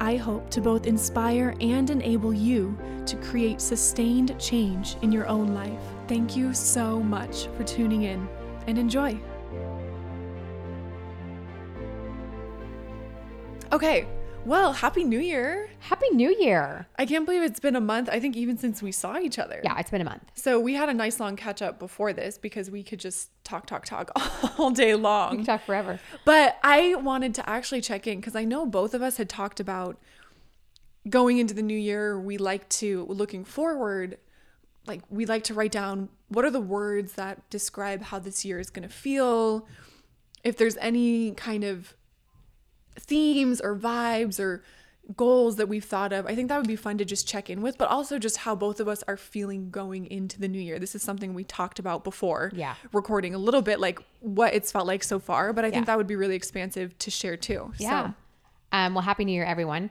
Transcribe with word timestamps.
I 0.00 0.16
hope 0.16 0.48
to 0.50 0.62
both 0.62 0.86
inspire 0.86 1.54
and 1.60 1.90
enable 1.90 2.32
you 2.32 2.76
to 3.04 3.16
create 3.16 3.60
sustained 3.60 4.38
change 4.40 4.96
in 5.02 5.12
your 5.12 5.26
own 5.26 5.54
life. 5.54 5.78
Thank 6.08 6.36
you 6.36 6.54
so 6.54 7.00
much 7.00 7.48
for 7.56 7.64
tuning 7.64 8.04
in 8.04 8.26
and 8.66 8.78
enjoy. 8.78 9.20
Okay, 13.72 14.06
well, 14.46 14.72
Happy 14.72 15.04
New 15.04 15.20
Year. 15.20 15.68
Happy 15.80 16.08
New 16.10 16.34
Year. 16.40 16.86
I 16.98 17.04
can't 17.04 17.26
believe 17.26 17.42
it's 17.42 17.60
been 17.60 17.76
a 17.76 17.80
month. 17.80 18.08
I 18.10 18.20
think 18.20 18.36
even 18.36 18.56
since 18.56 18.82
we 18.82 18.90
saw 18.90 19.18
each 19.18 19.38
other. 19.38 19.60
Yeah, 19.62 19.78
it's 19.78 19.90
been 19.90 20.00
a 20.00 20.04
month. 20.04 20.22
So 20.34 20.58
we 20.58 20.74
had 20.74 20.88
a 20.88 20.94
nice 20.94 21.20
long 21.20 21.36
catch 21.36 21.60
up 21.60 21.78
before 21.78 22.12
this 22.12 22.38
because 22.38 22.70
we 22.70 22.82
could 22.82 22.98
just 22.98 23.30
talk, 23.44 23.66
talk, 23.66 23.84
talk 23.84 24.10
all 24.58 24.70
day 24.70 24.94
long. 24.94 25.32
We 25.32 25.36
can 25.38 25.46
talk 25.46 25.64
forever. 25.64 26.00
But 26.24 26.58
I 26.62 26.94
wanted 26.94 27.34
to 27.36 27.48
actually 27.48 27.82
check 27.82 28.06
in 28.06 28.18
because 28.18 28.34
I 28.34 28.44
know 28.44 28.64
both 28.64 28.94
of 28.94 29.02
us 29.02 29.18
had 29.18 29.28
talked 29.28 29.60
about 29.60 29.98
going 31.08 31.38
into 31.38 31.52
the 31.52 31.62
new 31.62 31.78
year. 31.78 32.18
We 32.18 32.38
like 32.38 32.68
to, 32.70 33.06
looking 33.08 33.44
forward, 33.44 34.16
like 34.86 35.02
we 35.10 35.26
like 35.26 35.44
to 35.44 35.54
write 35.54 35.72
down 35.72 36.08
what 36.28 36.44
are 36.44 36.50
the 36.50 36.60
words 36.60 37.12
that 37.14 37.48
describe 37.50 38.02
how 38.02 38.18
this 38.18 38.44
year 38.44 38.58
is 38.58 38.70
going 38.70 38.88
to 38.88 38.94
feel. 38.94 39.66
If 40.42 40.56
there's 40.56 40.78
any 40.78 41.32
kind 41.32 41.64
of 41.64 41.94
themes 43.00 43.60
or 43.60 43.76
vibes 43.76 44.38
or 44.38 44.62
goals 45.16 45.56
that 45.56 45.68
we've 45.68 45.84
thought 45.84 46.12
of, 46.12 46.26
I 46.26 46.34
think 46.34 46.48
that 46.48 46.58
would 46.58 46.68
be 46.68 46.76
fun 46.76 46.98
to 46.98 47.04
just 47.04 47.26
check 47.26 47.50
in 47.50 47.62
with, 47.62 47.76
but 47.78 47.88
also 47.88 48.18
just 48.18 48.38
how 48.38 48.54
both 48.54 48.78
of 48.78 48.86
us 48.86 49.02
are 49.08 49.16
feeling 49.16 49.70
going 49.70 50.06
into 50.06 50.38
the 50.38 50.46
new 50.46 50.60
year. 50.60 50.78
This 50.78 50.94
is 50.94 51.02
something 51.02 51.34
we 51.34 51.42
talked 51.44 51.78
about 51.78 52.04
before. 52.04 52.52
Yeah. 52.54 52.74
Recording 52.92 53.34
a 53.34 53.38
little 53.38 53.62
bit 53.62 53.80
like 53.80 53.98
what 54.20 54.54
it's 54.54 54.70
felt 54.70 54.86
like 54.86 55.02
so 55.02 55.18
far, 55.18 55.52
but 55.52 55.64
I 55.64 55.70
think 55.70 55.86
that 55.86 55.96
would 55.96 56.06
be 56.06 56.16
really 56.16 56.36
expansive 56.36 56.96
to 56.98 57.10
share 57.10 57.36
too. 57.36 57.72
Yeah. 57.78 58.08
So, 58.08 58.14
Um, 58.72 58.94
well, 58.94 59.02
Happy 59.02 59.24
New 59.24 59.32
Year, 59.32 59.44
everyone. 59.44 59.90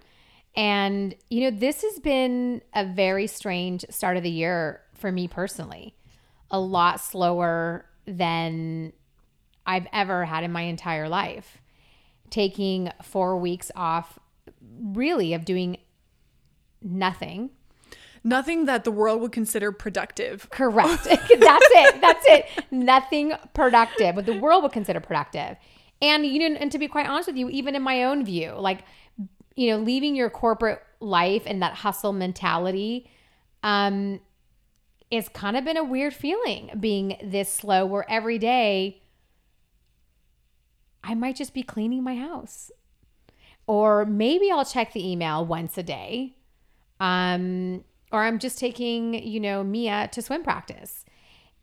And, 0.55 1.15
you 1.29 1.41
know, 1.41 1.57
this 1.57 1.81
has 1.83 1.99
been 1.99 2.61
a 2.73 2.85
very 2.85 3.27
strange 3.27 3.85
start 3.89 4.15
of 4.15 4.23
the 4.23 4.31
year 4.31 4.81
for 4.93 5.11
me 5.11 5.27
personally. 5.27 5.95
A 6.49 6.59
lot 6.59 7.01
slower 7.01 7.85
than 8.05 8.93
I've 9.65 9.87
ever 9.93 10.25
had 10.25 10.43
in 10.43 10.51
my 10.51 10.61
entire 10.61 11.09
life. 11.09 11.59
Taking 12.29 12.91
four 13.01 13.37
weeks 13.37 13.71
off, 13.75 14.19
really, 14.81 15.33
of 15.33 15.45
doing 15.45 15.77
nothing. 16.81 17.51
nothing 18.23 18.65
that 18.65 18.83
the 18.83 18.91
world 18.91 19.21
would 19.21 19.31
consider 19.31 19.71
productive. 19.71 20.49
Correct. 20.49 21.03
That's 21.05 21.29
it. 21.31 22.01
That's 22.01 22.25
it. 22.27 22.45
Nothing 22.71 23.33
productive, 23.53 24.15
what 24.15 24.25
the 24.25 24.39
world 24.39 24.63
would 24.63 24.71
consider 24.71 24.99
productive. 24.99 25.57
And 26.01 26.25
you 26.25 26.39
know, 26.49 26.55
and 26.55 26.71
to 26.71 26.77
be 26.77 26.87
quite 26.87 27.07
honest 27.07 27.27
with 27.27 27.37
you, 27.37 27.49
even 27.49 27.75
in 27.75 27.81
my 27.81 28.03
own 28.03 28.23
view, 28.25 28.53
like 28.57 28.83
you 29.55 29.71
know, 29.71 29.77
leaving 29.77 30.15
your 30.15 30.29
corporate 30.29 30.81
life 31.01 31.43
and 31.45 31.61
that 31.61 31.73
hustle 31.73 32.13
mentality, 32.13 33.09
um, 33.63 34.21
it's 35.11 35.27
kind 35.27 35.57
of 35.57 35.65
been 35.65 35.75
a 35.75 35.83
weird 35.83 36.13
feeling 36.13 36.71
being 36.79 37.17
this 37.23 37.51
slow 37.51 37.85
where 37.85 38.09
every 38.09 38.37
day 38.37 39.01
I 41.03 41.15
might 41.15 41.35
just 41.35 41.53
be 41.53 41.63
cleaning 41.63 42.03
my 42.03 42.15
house. 42.15 42.71
Or 43.67 44.05
maybe 44.05 44.51
I'll 44.51 44.65
check 44.65 44.93
the 44.93 45.11
email 45.11 45.45
once 45.45 45.77
a 45.77 45.83
day. 45.83 46.35
Um, 46.99 47.83
or 48.11 48.23
I'm 48.23 48.39
just 48.39 48.57
taking, 48.57 49.13
you 49.13 49.39
know, 49.39 49.63
Mia 49.63 50.09
to 50.11 50.21
swim 50.21 50.43
practice. 50.43 51.05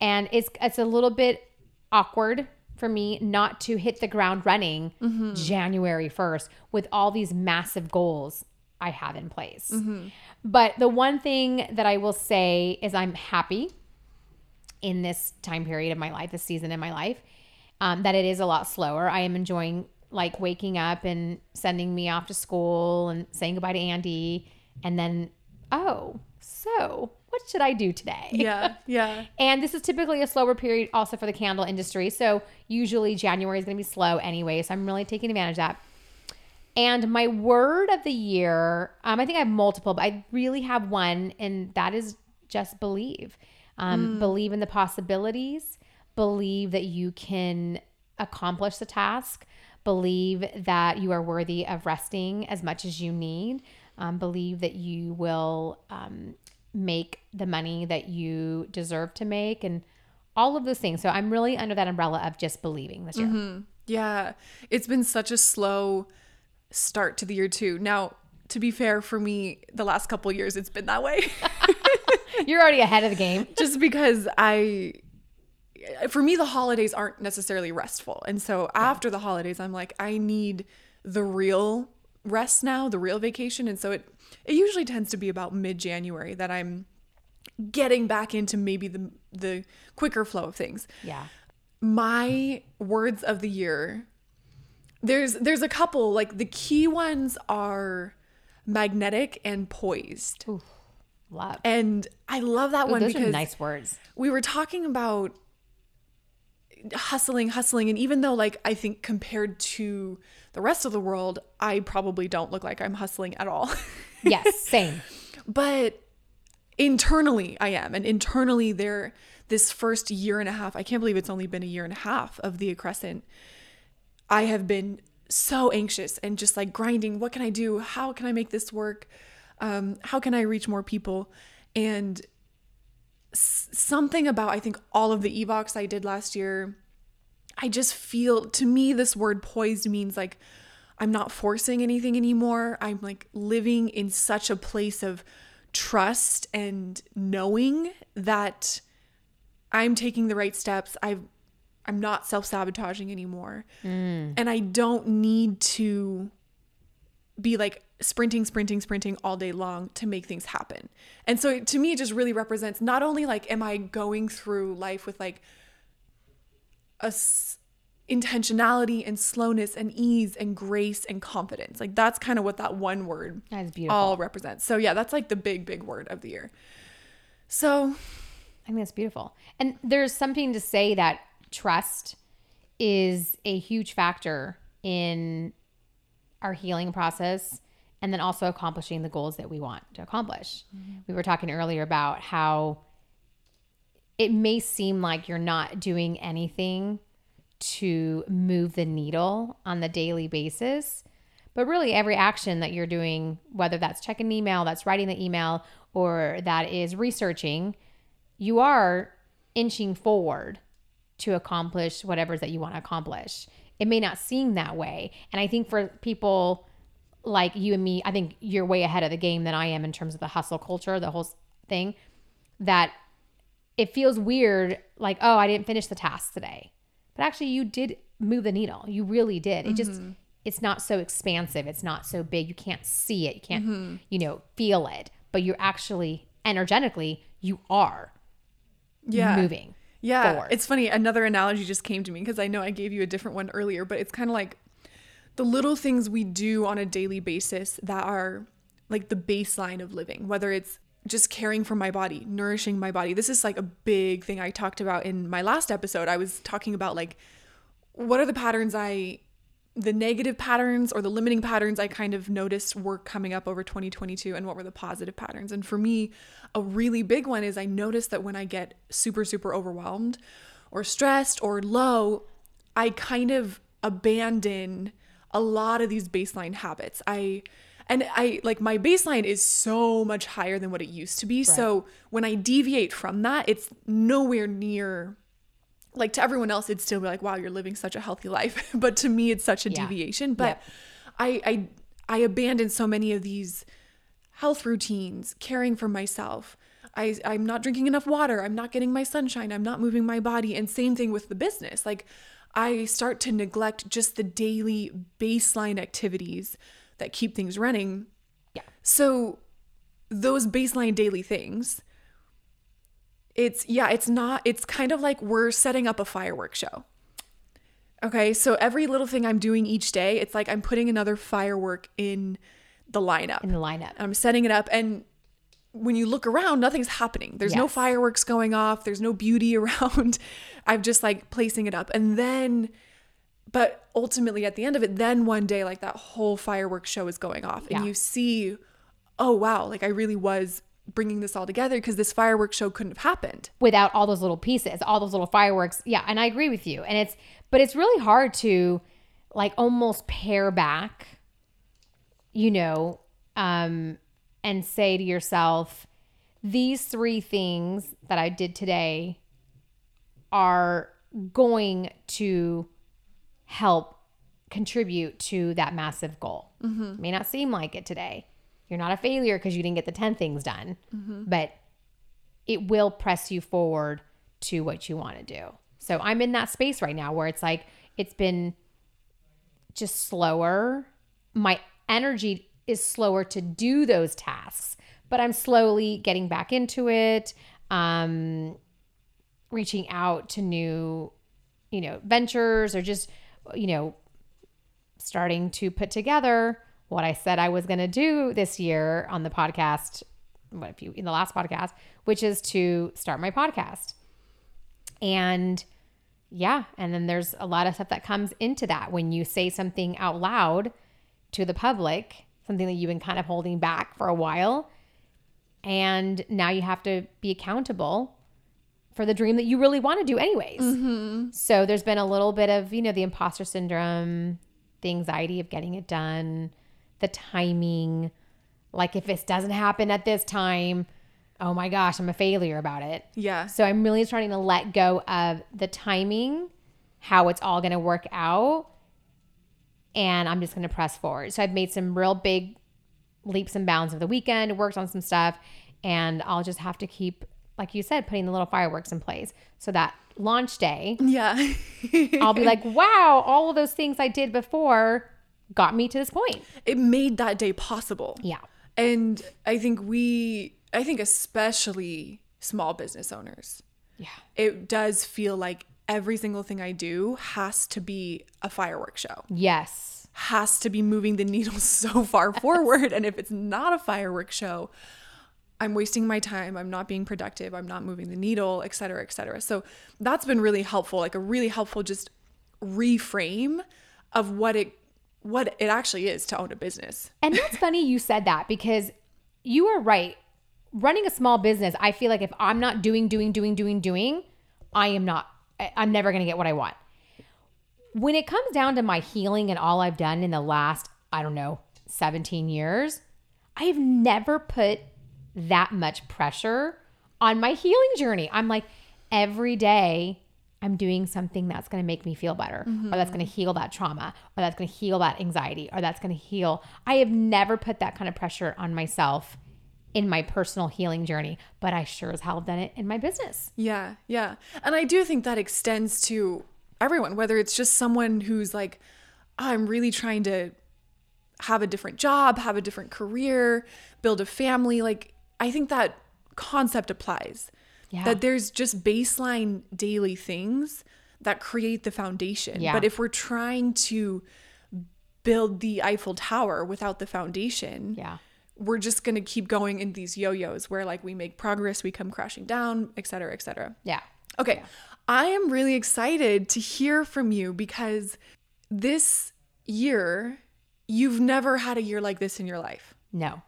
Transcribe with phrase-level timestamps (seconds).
[0.00, 1.42] And it's it's a little bit
[1.90, 2.46] awkward
[2.76, 4.92] for me not to hit the ground running
[5.34, 8.44] January 1st with all these massive goals
[8.80, 9.72] I have in place.
[10.44, 13.70] But the one thing that I will say is I'm happy
[14.82, 17.16] in this time period of my life, this season in my life,
[17.80, 19.08] um, that it is a lot slower.
[19.08, 23.72] I am enjoying like waking up and sending me off to school and saying goodbye
[23.72, 24.50] to Andy,
[24.82, 25.30] and then,
[25.72, 28.28] oh, so what should I do today?
[28.32, 29.26] Yeah, yeah.
[29.38, 32.08] And this is typically a slower period also for the candle industry.
[32.08, 34.62] So usually January is going to be slow anyway.
[34.62, 35.82] So I'm really taking advantage of that.
[36.76, 40.60] And my word of the year, um, I think I have multiple, but I really
[40.62, 42.16] have one, and that is
[42.48, 43.36] just believe.
[43.78, 45.78] Um, Believe in the possibilities.
[46.16, 47.80] Believe that you can
[48.18, 49.46] accomplish the task.
[49.84, 53.62] Believe that you are worthy of resting as much as you need.
[53.98, 56.34] Um, believe that you will um,
[56.74, 59.82] make the money that you deserve to make, and
[60.36, 61.00] all of those things.
[61.00, 63.28] So I'm really under that umbrella of just believing this year.
[63.86, 64.32] Yeah.
[64.70, 66.08] It's been such a slow
[66.70, 67.78] start to the year too.
[67.78, 68.16] Now,
[68.48, 71.30] to be fair for me, the last couple years it's been that way.
[72.46, 73.46] You're already ahead of the game.
[73.58, 74.92] just because I
[76.02, 78.22] Uh, for me the holidays aren't necessarily restful.
[78.26, 80.64] And so after the holidays I'm like I need
[81.04, 81.88] the real
[82.24, 84.08] rest now, the real vacation and so it
[84.44, 86.86] it usually tends to be about mid-January that I'm
[87.70, 89.64] getting back into maybe the the
[89.94, 90.88] quicker flow of things.
[91.02, 91.26] Yeah.
[91.80, 94.06] My words of the year
[95.02, 98.14] there's there's a couple like the key ones are
[98.66, 100.44] magnetic and poised.
[101.30, 101.58] Love.
[101.64, 103.98] And I love that Ooh, one those because are nice words.
[104.16, 105.36] we were talking about
[106.94, 107.88] hustling, hustling.
[107.90, 110.18] And even though, like, I think compared to
[110.52, 113.70] the rest of the world, I probably don't look like I'm hustling at all.
[114.22, 115.02] Yes, same.
[115.46, 116.02] but
[116.78, 117.94] internally, I am.
[117.94, 119.14] And internally, there,
[119.48, 121.92] this first year and a half, I can't believe it's only been a year and
[121.92, 123.22] a half of the Accrescent.
[124.28, 127.20] I have been so anxious and just like grinding.
[127.20, 127.78] What can I do?
[127.78, 129.06] How can I make this work?
[129.60, 131.30] Um, how can I reach more people?
[131.76, 132.20] And
[133.32, 136.76] something about, I think, all of the Evox I did last year,
[137.58, 140.38] I just feel, to me, this word poised means like
[140.98, 142.78] I'm not forcing anything anymore.
[142.80, 145.24] I'm like living in such a place of
[145.72, 148.80] trust and knowing that
[149.72, 150.96] I'm taking the right steps.
[151.02, 151.20] I've
[151.88, 153.64] I'm not self-sabotaging anymore.
[153.84, 154.34] Mm.
[154.36, 156.30] And I don't need to
[157.40, 160.88] be like sprinting, sprinting, sprinting all day long to make things happen.
[161.26, 164.74] And so to me, it just really represents not only like, am I going through
[164.74, 165.40] life with like
[167.00, 167.58] a s-
[168.08, 171.80] intentionality and slowness and ease and grace and confidence.
[171.80, 173.96] Like that's kind of what that one word That's beautiful.
[173.96, 174.64] all represents.
[174.64, 176.50] So yeah, that's like the big big word of the year.
[177.48, 177.94] So
[178.64, 179.34] I think that's beautiful.
[179.58, 181.20] And there's something to say that
[181.50, 182.16] trust
[182.78, 185.52] is a huge factor in
[186.42, 187.60] our healing process
[188.02, 190.64] and then also accomplishing the goals that we want to accomplish.
[191.08, 192.78] We were talking earlier about how
[194.18, 196.98] it may seem like you're not doing anything
[197.58, 201.04] to move the needle on the daily basis.
[201.54, 205.64] But really, every action that you're doing, whether that's checking email, that's writing the email,
[205.94, 207.76] or that is researching,
[208.36, 209.14] you are
[209.54, 210.60] inching forward
[211.18, 213.46] to accomplish whatever that you want to accomplish.
[213.78, 215.12] It may not seem that way.
[215.32, 216.68] And I think for people
[217.26, 219.84] like you and me, I think you're way ahead of the game than I am
[219.84, 221.28] in terms of the hustle culture, the whole
[221.68, 221.94] thing,
[222.60, 222.92] that
[223.76, 226.72] it feels weird like, oh, I didn't finish the task today.
[227.16, 228.84] But actually, you did move the needle.
[228.86, 229.66] You really did.
[229.66, 230.12] It just, mm-hmm.
[230.44, 231.66] it's not so expansive.
[231.66, 232.48] It's not so big.
[232.48, 233.34] You can't see it.
[233.34, 233.96] You can't, mm-hmm.
[234.08, 235.10] you know, feel it.
[235.32, 238.12] But you're actually energetically, you are
[239.06, 239.36] yeah.
[239.36, 239.74] moving.
[240.00, 240.48] Yeah, forward.
[240.52, 240.88] it's funny.
[240.88, 243.50] Another analogy just came to me because I know I gave you a different one
[243.50, 244.56] earlier, but it's kind of like
[245.36, 248.46] the little things we do on a daily basis that are
[248.88, 253.14] like the baseline of living, whether it's just caring for my body, nourishing my body.
[253.14, 256.08] This is like a big thing I talked about in my last episode.
[256.08, 257.16] I was talking about like
[257.92, 259.20] what are the patterns I
[259.78, 263.62] the negative patterns or the limiting patterns I kind of noticed were coming up over
[263.62, 265.52] 2022 and what were the positive patterns.
[265.52, 266.12] And for me,
[266.54, 270.16] a really big one is I noticed that when I get super, super overwhelmed
[270.70, 272.22] or stressed or low,
[272.74, 274.92] I kind of abandon
[275.36, 277.02] a lot of these baseline habits.
[277.06, 277.42] I
[277.88, 281.44] and I like my baseline is so much higher than what it used to be.
[281.44, 285.16] So when I deviate from that, it's nowhere near
[285.94, 288.70] like to everyone else it'd still be like wow you're living such a healthy life.
[288.84, 289.82] But to me it's such a Yeah.
[289.82, 290.34] deviation.
[290.34, 290.60] But
[291.18, 291.68] I, I
[292.08, 293.64] i abandoned so many of these
[294.42, 296.56] health routines caring for myself.
[296.98, 298.42] I, i'm not drinking enough water.
[298.42, 299.52] I'm not getting my sunshine.
[299.52, 300.54] I'm not moving my body.
[300.56, 301.84] And same thing with the business.
[301.84, 302.06] Like
[302.56, 306.56] i start to neglect just the daily baseline activities
[306.98, 308.06] that keep things running
[308.54, 308.62] Yeah.
[308.82, 309.38] so
[310.08, 311.82] those baseline daily things
[313.34, 316.84] it's yeah it's not it's kind of like we're setting up a fireworks show
[318.02, 321.88] okay so every little thing i'm doing each day it's like i'm putting another firework
[321.98, 322.38] in
[322.88, 323.92] the lineup in the lineup.
[323.98, 325.04] i'm setting it up and
[325.82, 327.36] when you look around nothing's happening.
[327.38, 328.84] There's no fireworks going off.
[328.84, 330.18] There's no beauty around.
[330.66, 331.90] I'm just like placing it up.
[331.94, 332.70] And then
[333.52, 337.06] but ultimately at the end of it then one day like that whole fireworks show
[337.06, 337.66] is going off.
[337.70, 337.78] Yeah.
[337.78, 338.56] and you see
[339.18, 340.60] oh wow like i really was
[340.94, 343.50] bringing this all together because this fireworks show couldn't have happened.
[343.60, 345.82] Without all those little pieces, all those little fireworks.
[345.84, 346.82] Yeah, and I agree with you.
[346.82, 347.16] And it's
[347.50, 348.80] but it's really hard to
[349.34, 351.06] like almost pare back,
[352.32, 353.00] you know,
[353.36, 353.98] um
[354.46, 355.88] and say to yourself,
[356.40, 359.18] these three things that I did today
[360.30, 360.88] are
[361.32, 362.68] going to
[363.44, 363.98] help
[364.48, 366.52] contribute to that massive goal.
[366.92, 368.24] It may not seem like it today.
[368.68, 371.24] You're not a failure because you didn't get the 10 things done, mm-hmm.
[371.26, 371.52] but
[372.46, 374.00] it will press you forward
[374.42, 375.46] to what you want to do.
[375.80, 378.54] So I'm in that space right now where it's like it's been
[379.74, 380.86] just slower.
[381.34, 384.76] My energy is slower to do those tasks,
[385.08, 387.34] but I'm slowly getting back into it.
[387.70, 388.56] Um
[389.50, 391.12] reaching out to new,
[391.70, 393.10] you know, ventures or just
[393.54, 393.94] you know,
[394.98, 396.58] starting to put together
[396.88, 400.02] what I said I was going to do this year on the podcast,
[400.50, 401.72] what if you in the last podcast,
[402.04, 403.94] which is to start my podcast.
[405.02, 405.62] And
[406.30, 409.50] yeah, and then there's a lot of stuff that comes into that when you say
[409.50, 410.72] something out loud
[411.32, 414.70] to the public, something that you've been kind of holding back for a while.
[415.64, 418.16] And now you have to be accountable
[418.94, 420.60] for the dream that you really want to do, anyways.
[420.60, 421.30] Mm-hmm.
[421.32, 424.38] So there's been a little bit of, you know, the imposter syndrome,
[424.80, 426.52] the anxiety of getting it done,
[427.00, 428.10] the timing.
[428.72, 430.86] Like if this doesn't happen at this time,
[431.40, 433.04] oh my gosh, I'm a failure about it.
[433.14, 436.48] yeah So I'm really starting to let go of the timing,
[437.00, 438.68] how it's all going to work out,
[439.96, 441.32] and I'm just going to press forward.
[441.32, 442.56] So I've made some real big
[443.24, 445.36] leaps and bounds of the weekend, worked on some stuff,
[445.82, 447.24] and I'll just have to keep,
[447.58, 451.34] like you said, putting the little fireworks in place so that launch day, yeah
[452.20, 455.10] I'll be like, wow, all of those things I did before
[455.54, 456.42] got me to this point.
[456.64, 458.38] it made that day possible Yeah.
[458.76, 463.62] and i think we i think especially small business owners
[463.96, 464.08] Yeah.
[464.34, 469.24] it does feel like every single thing I do has to be a fireworks show.
[469.28, 470.08] Yes.
[470.12, 472.92] Has to be moving the needle so far forward.
[472.92, 474.70] And if it's not a fireworks show,
[475.60, 476.56] I'm wasting my time.
[476.56, 477.54] I'm not being productive.
[477.54, 479.40] I'm not moving the needle, et cetera, et cetera.
[479.40, 479.64] So
[480.00, 482.10] that's been really helpful, like a really helpful just
[482.62, 483.60] reframe
[484.12, 484.72] of what it
[485.22, 487.10] what it actually is to own a business.
[487.20, 488.92] And that's funny you said that because
[489.42, 490.16] you are right.
[490.72, 494.22] Running a small business, I feel like if I'm not doing, doing, doing, doing, doing,
[494.74, 495.26] I am not,
[495.58, 496.74] I'm never going to get what I want.
[497.92, 501.22] When it comes down to my healing and all I've done in the last, I
[501.22, 503.00] don't know, 17 years,
[503.56, 504.80] I have never put
[505.34, 506.76] that much pressure
[507.20, 508.28] on my healing journey.
[508.32, 508.64] I'm like,
[509.10, 510.20] every day
[510.60, 513.54] I'm doing something that's going to make me feel better, or that's going to heal
[513.54, 516.62] that trauma, or that's going to heal that anxiety, or that's going to heal.
[516.86, 519.36] I have never put that kind of pressure on myself
[519.96, 522.98] in my personal healing journey, but I sure as hell have done it in my
[522.98, 523.50] business.
[523.56, 524.34] Yeah, yeah.
[524.62, 526.44] And I do think that extends to
[526.80, 528.78] everyone, whether it's just someone who's like,
[529.38, 530.50] "Oh, I'm really trying to
[531.40, 533.66] have a different job, have a different career,
[534.02, 534.82] build a family.
[534.82, 535.96] Like, I think that
[536.34, 537.50] concept applies.
[537.90, 538.04] Yeah.
[538.04, 540.84] That there's just baseline daily things
[541.20, 542.60] that create the foundation.
[542.60, 542.72] Yeah.
[542.72, 544.22] But if we're trying to
[545.22, 548.18] build the Eiffel Tower without the foundation, Yeah.
[548.58, 551.90] We're just going to keep going in these yo-yos where like we make progress, we
[551.90, 553.76] come crashing down, et cetera, et cetera.
[553.84, 554.00] Yeah.
[554.38, 554.62] Okay.
[555.08, 558.18] I am really excited to hear from you because
[558.70, 559.32] this
[559.66, 560.38] year,
[560.88, 563.42] you've never had a year like this in your life No.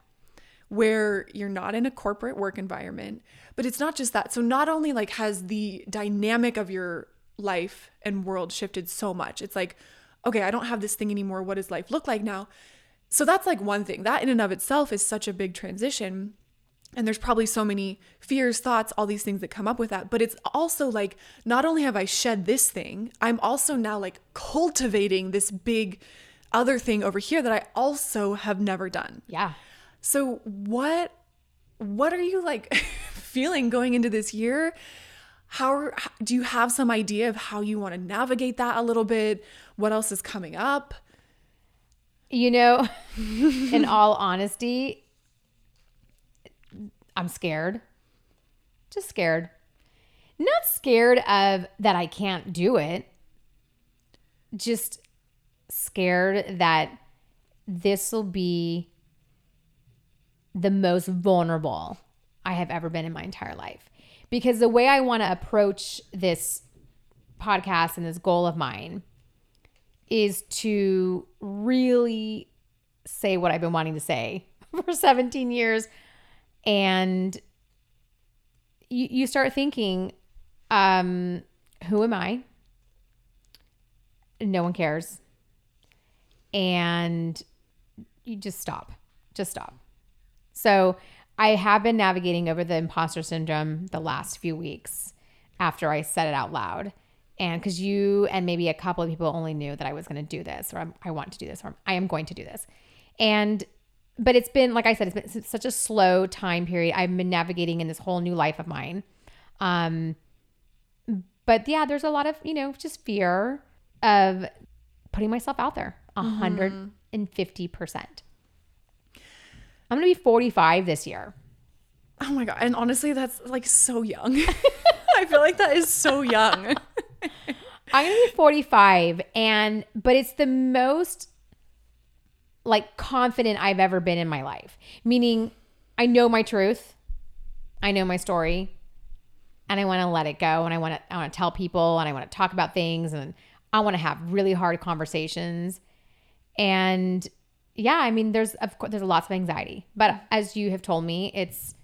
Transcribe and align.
where 0.69 1.27
you're 1.33 1.49
not 1.49 1.75
in 1.75 1.87
a 1.87 1.91
corporate 1.91 2.37
work 2.37 2.59
environment. 2.59 3.23
But 3.57 3.67
it's 3.67 3.81
not 3.81 3.97
just 3.97 4.12
that. 4.12 4.33
So 4.33 4.41
not 4.41 4.69
only 4.69 4.93
like 4.93 5.11
has 5.11 5.47
the 5.47 5.85
dynamic 5.88 6.57
of 6.57 6.71
your 6.71 7.09
life 7.38 7.91
and 8.03 8.25
world 8.25 8.53
shifted 8.53 8.88
so 8.88 9.15
much. 9.15 9.41
It's 9.43 9.57
like, 9.57 9.77
okay, 10.27 10.43
I 10.43 10.50
don't 10.50 10.67
have 10.67 10.81
this 10.81 10.95
thing 10.95 11.11
anymore. 11.11 11.43
What 11.43 11.55
does 11.55 11.71
life 11.71 11.91
look 11.91 12.07
like 12.07 12.23
now? 12.23 12.49
So 13.09 13.25
that's 13.25 13.47
like 13.47 13.61
one 13.61 13.85
thing. 13.85 14.03
That 14.03 14.23
in 14.23 14.29
and 14.29 14.41
of 14.41 14.53
itself 14.53 14.93
is 14.93 15.05
such 15.05 15.29
a 15.29 15.33
big 15.33 15.55
transition. 15.55 16.35
And 16.97 17.07
there's 17.07 17.19
probably 17.19 17.47
so 17.47 17.65
many 17.65 18.00
fears, 18.19 18.61
thoughts, 18.61 18.93
all 18.97 19.07
these 19.07 19.23
things 19.23 19.41
that 19.41 19.49
come 19.49 19.69
up 19.69 19.79
with 19.79 19.91
that. 19.91 20.11
But 20.11 20.23
it's 20.23 20.37
also 20.55 20.88
like, 20.88 21.17
not 21.45 21.65
only 21.65 21.83
have 21.83 21.97
I 21.97 22.07
shed 22.07 22.47
this 22.47 22.71
thing, 22.71 23.12
I'm 23.21 23.38
also 23.41 23.77
now 23.77 23.99
like 23.99 24.21
cultivating 24.35 25.31
this 25.31 25.50
big 25.50 26.00
other 26.53 26.79
thing 26.79 27.03
over 27.03 27.19
here 27.19 27.43
that 27.43 27.53
I 27.53 27.67
also 27.75 28.35
have 28.35 28.61
never 28.61 28.88
done. 28.88 29.23
Yeah. 29.27 29.53
So 30.00 30.37
what 30.45 31.12
what 31.79 32.12
are 32.12 32.23
you 32.23 32.43
like 32.43 32.75
feeling 33.12 33.71
going 33.71 33.95
into 33.95 34.11
this 34.11 34.35
year? 34.35 34.75
How 35.47 35.91
do 36.23 36.35
you 36.35 36.43
have 36.43 36.73
some 36.73 36.91
idea 36.91 37.29
of 37.29 37.37
how 37.37 37.61
you 37.61 37.79
want 37.79 37.95
to 37.95 38.00
navigate 38.00 38.57
that 38.57 38.77
a 38.77 38.83
little 38.83 39.05
bit? 39.05 39.45
What 39.77 39.93
else 39.93 40.12
is 40.12 40.21
coming 40.21 40.57
up? 40.57 40.95
You 42.31 42.51
know, 42.51 42.89
in 43.17 43.85
all 43.89 44.15
honesty, 44.15 45.05
I'm 47.17 47.29
scared. 47.29 47.81
Just 48.91 49.09
scared. 49.09 49.51
Not 50.39 50.65
scared 50.65 51.19
of 51.27 51.67
that 51.81 51.97
I 51.97 52.07
can't 52.07 52.53
do 52.53 52.77
it. 52.77 53.09
Just 54.55 55.01
scared 55.69 56.59
that 56.59 56.91
this 57.67 58.13
will 58.13 58.23
be 58.23 58.91
the 60.55 60.71
most 60.71 61.07
vulnerable 61.07 61.99
I 62.45 62.53
have 62.53 62.71
ever 62.71 62.89
been 62.89 63.05
in 63.05 63.13
my 63.13 63.23
entire 63.23 63.55
life. 63.55 63.91
Because 64.31 64.59
the 64.59 64.69
way 64.69 64.87
I 64.87 65.01
want 65.01 65.23
to 65.23 65.31
approach 65.31 66.01
this 66.13 66.63
podcast 67.41 67.97
and 67.97 68.07
this 68.07 68.19
goal 68.19 68.47
of 68.47 68.57
mine 68.57 69.03
is 70.11 70.43
to 70.43 71.27
really 71.41 72.49
say 73.07 73.37
what 73.37 73.50
I've 73.50 73.61
been 73.61 73.73
wanting 73.73 73.95
to 73.95 74.00
say 74.00 74.47
for 74.85 74.93
17 74.93 75.50
years. 75.50 75.88
And 76.65 77.37
you, 78.91 79.09
you 79.11 79.27
start 79.27 79.53
thinking, 79.53 80.12
um, 80.71 81.43
who 81.88 82.03
am 82.05 82.12
I? 82.12 82.41
No 84.41 84.62
one 84.62 84.73
cares. 84.73 85.21
And 86.53 87.41
you 88.25 88.37
just 88.37 88.61
stop. 88.61 88.93
Just 89.35 89.50
stop. 89.50 89.75
So 90.53 90.97
I 91.38 91.50
have 91.50 91.83
been 91.83 91.97
navigating 91.97 92.49
over 92.49 92.65
the 92.65 92.77
imposter 92.77 93.23
syndrome 93.23 93.87
the 93.87 94.00
last 94.00 94.38
few 94.38 94.57
weeks 94.57 95.12
after 95.61 95.91
I 95.91 96.03
said 96.03 96.27
it 96.27 96.35
out 96.35 96.53
loud. 96.53 96.93
And 97.40 97.61
because 97.61 97.80
you 97.80 98.26
and 98.26 98.47
maybe 98.47 98.68
a 98.68 98.75
couple 98.75 99.04
of 99.04 99.11
people 99.11 99.26
only 99.26 99.54
knew 99.54 99.76
that 99.76 99.87
I 99.87 99.92
was 99.92 100.09
going 100.09 100.25
to 100.25 100.28
do 100.28 100.42
this, 100.42 100.75
or 100.75 100.78
I'm, 100.78 100.95
I 101.02 101.11
want 101.11 101.33
to 101.33 101.38
do 101.38 101.47
this, 101.47 101.62
or 101.64 101.75
I 101.87 101.95
am 101.95 102.07
going 102.07 102.26
to 102.26 102.35
do 102.35 102.45
this. 102.45 102.66
And, 103.18 103.64
but 104.18 104.35
it's 104.35 104.49
been, 104.49 104.75
like 104.75 104.87
I 104.87 104.95
said, 104.95 105.09
it's 105.09 105.35
been 105.35 105.45
such 105.45 105.64
a 105.64 105.71
slow 105.71 106.26
time 106.26 106.66
period. 106.66 106.95
I've 106.97 107.16
been 107.16 107.30
navigating 107.30 107.80
in 107.80 107.88
this 107.88 107.99
whole 107.99 108.21
new 108.21 108.35
life 108.35 108.59
of 108.59 108.66
mine. 108.66 109.04
Um, 109.61 110.16
but 111.47 111.66
yeah, 111.68 111.87
there's 111.87 112.04
a 112.04 112.11
lot 112.11 112.26
of, 112.26 112.37
you 112.42 112.54
know, 112.54 112.73
just 112.73 113.04
fear 113.04 113.62
of 114.02 114.45
putting 115.12 115.30
myself 115.30 115.59
out 115.59 115.75
there 115.75 115.97
a 116.16 116.23
150%. 116.23 116.90
I'm 119.90 119.99
going 119.99 120.02
to 120.02 120.18
be 120.18 120.23
45 120.23 120.87
this 120.87 121.07
year. 121.07 121.35
Oh 122.21 122.33
my 122.33 122.45
god. 122.45 122.59
And 122.61 122.75
honestly, 122.75 123.12
that's 123.12 123.40
like 123.47 123.64
so 123.64 124.02
young. 124.02 124.37
I 125.16 125.25
feel 125.25 125.40
like 125.40 125.59
that 125.59 125.76
is 125.76 125.88
so 125.88 126.23
young. 126.23 126.76
I'm 127.92 128.07
gonna 128.07 128.26
be 128.26 128.33
45, 128.33 129.21
and 129.35 129.85
but 129.95 130.16
it's 130.16 130.33
the 130.33 130.47
most 130.47 131.28
like 132.64 132.97
confident 132.97 133.62
I've 133.62 133.80
ever 133.80 134.00
been 134.00 134.18
in 134.18 134.28
my 134.28 134.42
life. 134.42 134.78
Meaning, 135.04 135.50
I 135.97 136.07
know 136.07 136.28
my 136.28 136.42
truth, 136.42 136.95
I 137.83 137.92
know 137.92 138.04
my 138.04 138.16
story, 138.16 138.76
and 139.68 139.80
I 139.80 139.85
want 139.85 140.02
to 140.02 140.09
let 140.09 140.26
it 140.26 140.38
go, 140.38 140.64
and 140.64 140.75
I 140.75 140.78
want 140.78 140.95
to 140.95 141.12
I 141.12 141.16
want 141.16 141.33
to 141.33 141.37
tell 141.37 141.50
people, 141.50 141.99
and 141.99 142.09
I 142.09 142.12
want 142.12 142.30
to 142.30 142.37
talk 142.37 142.52
about 142.52 142.75
things, 142.75 143.12
and 143.12 143.35
I 143.73 143.80
want 143.80 143.95
to 143.95 143.99
have 143.99 144.33
really 144.33 144.52
hard 144.52 144.80
conversations, 144.80 145.80
and 146.59 147.26
yeah, 147.75 147.99
I 147.99 148.11
mean, 148.11 148.33
there's 148.33 148.54
of 148.54 148.78
course 148.78 148.90
there's 148.90 149.02
lots 149.02 149.26
of 149.26 149.33
anxiety, 149.33 149.87
but 149.97 150.21
as 150.30 150.57
you 150.57 150.71
have 150.71 150.83
told 150.83 151.04
me, 151.04 151.30
it's 151.35 151.75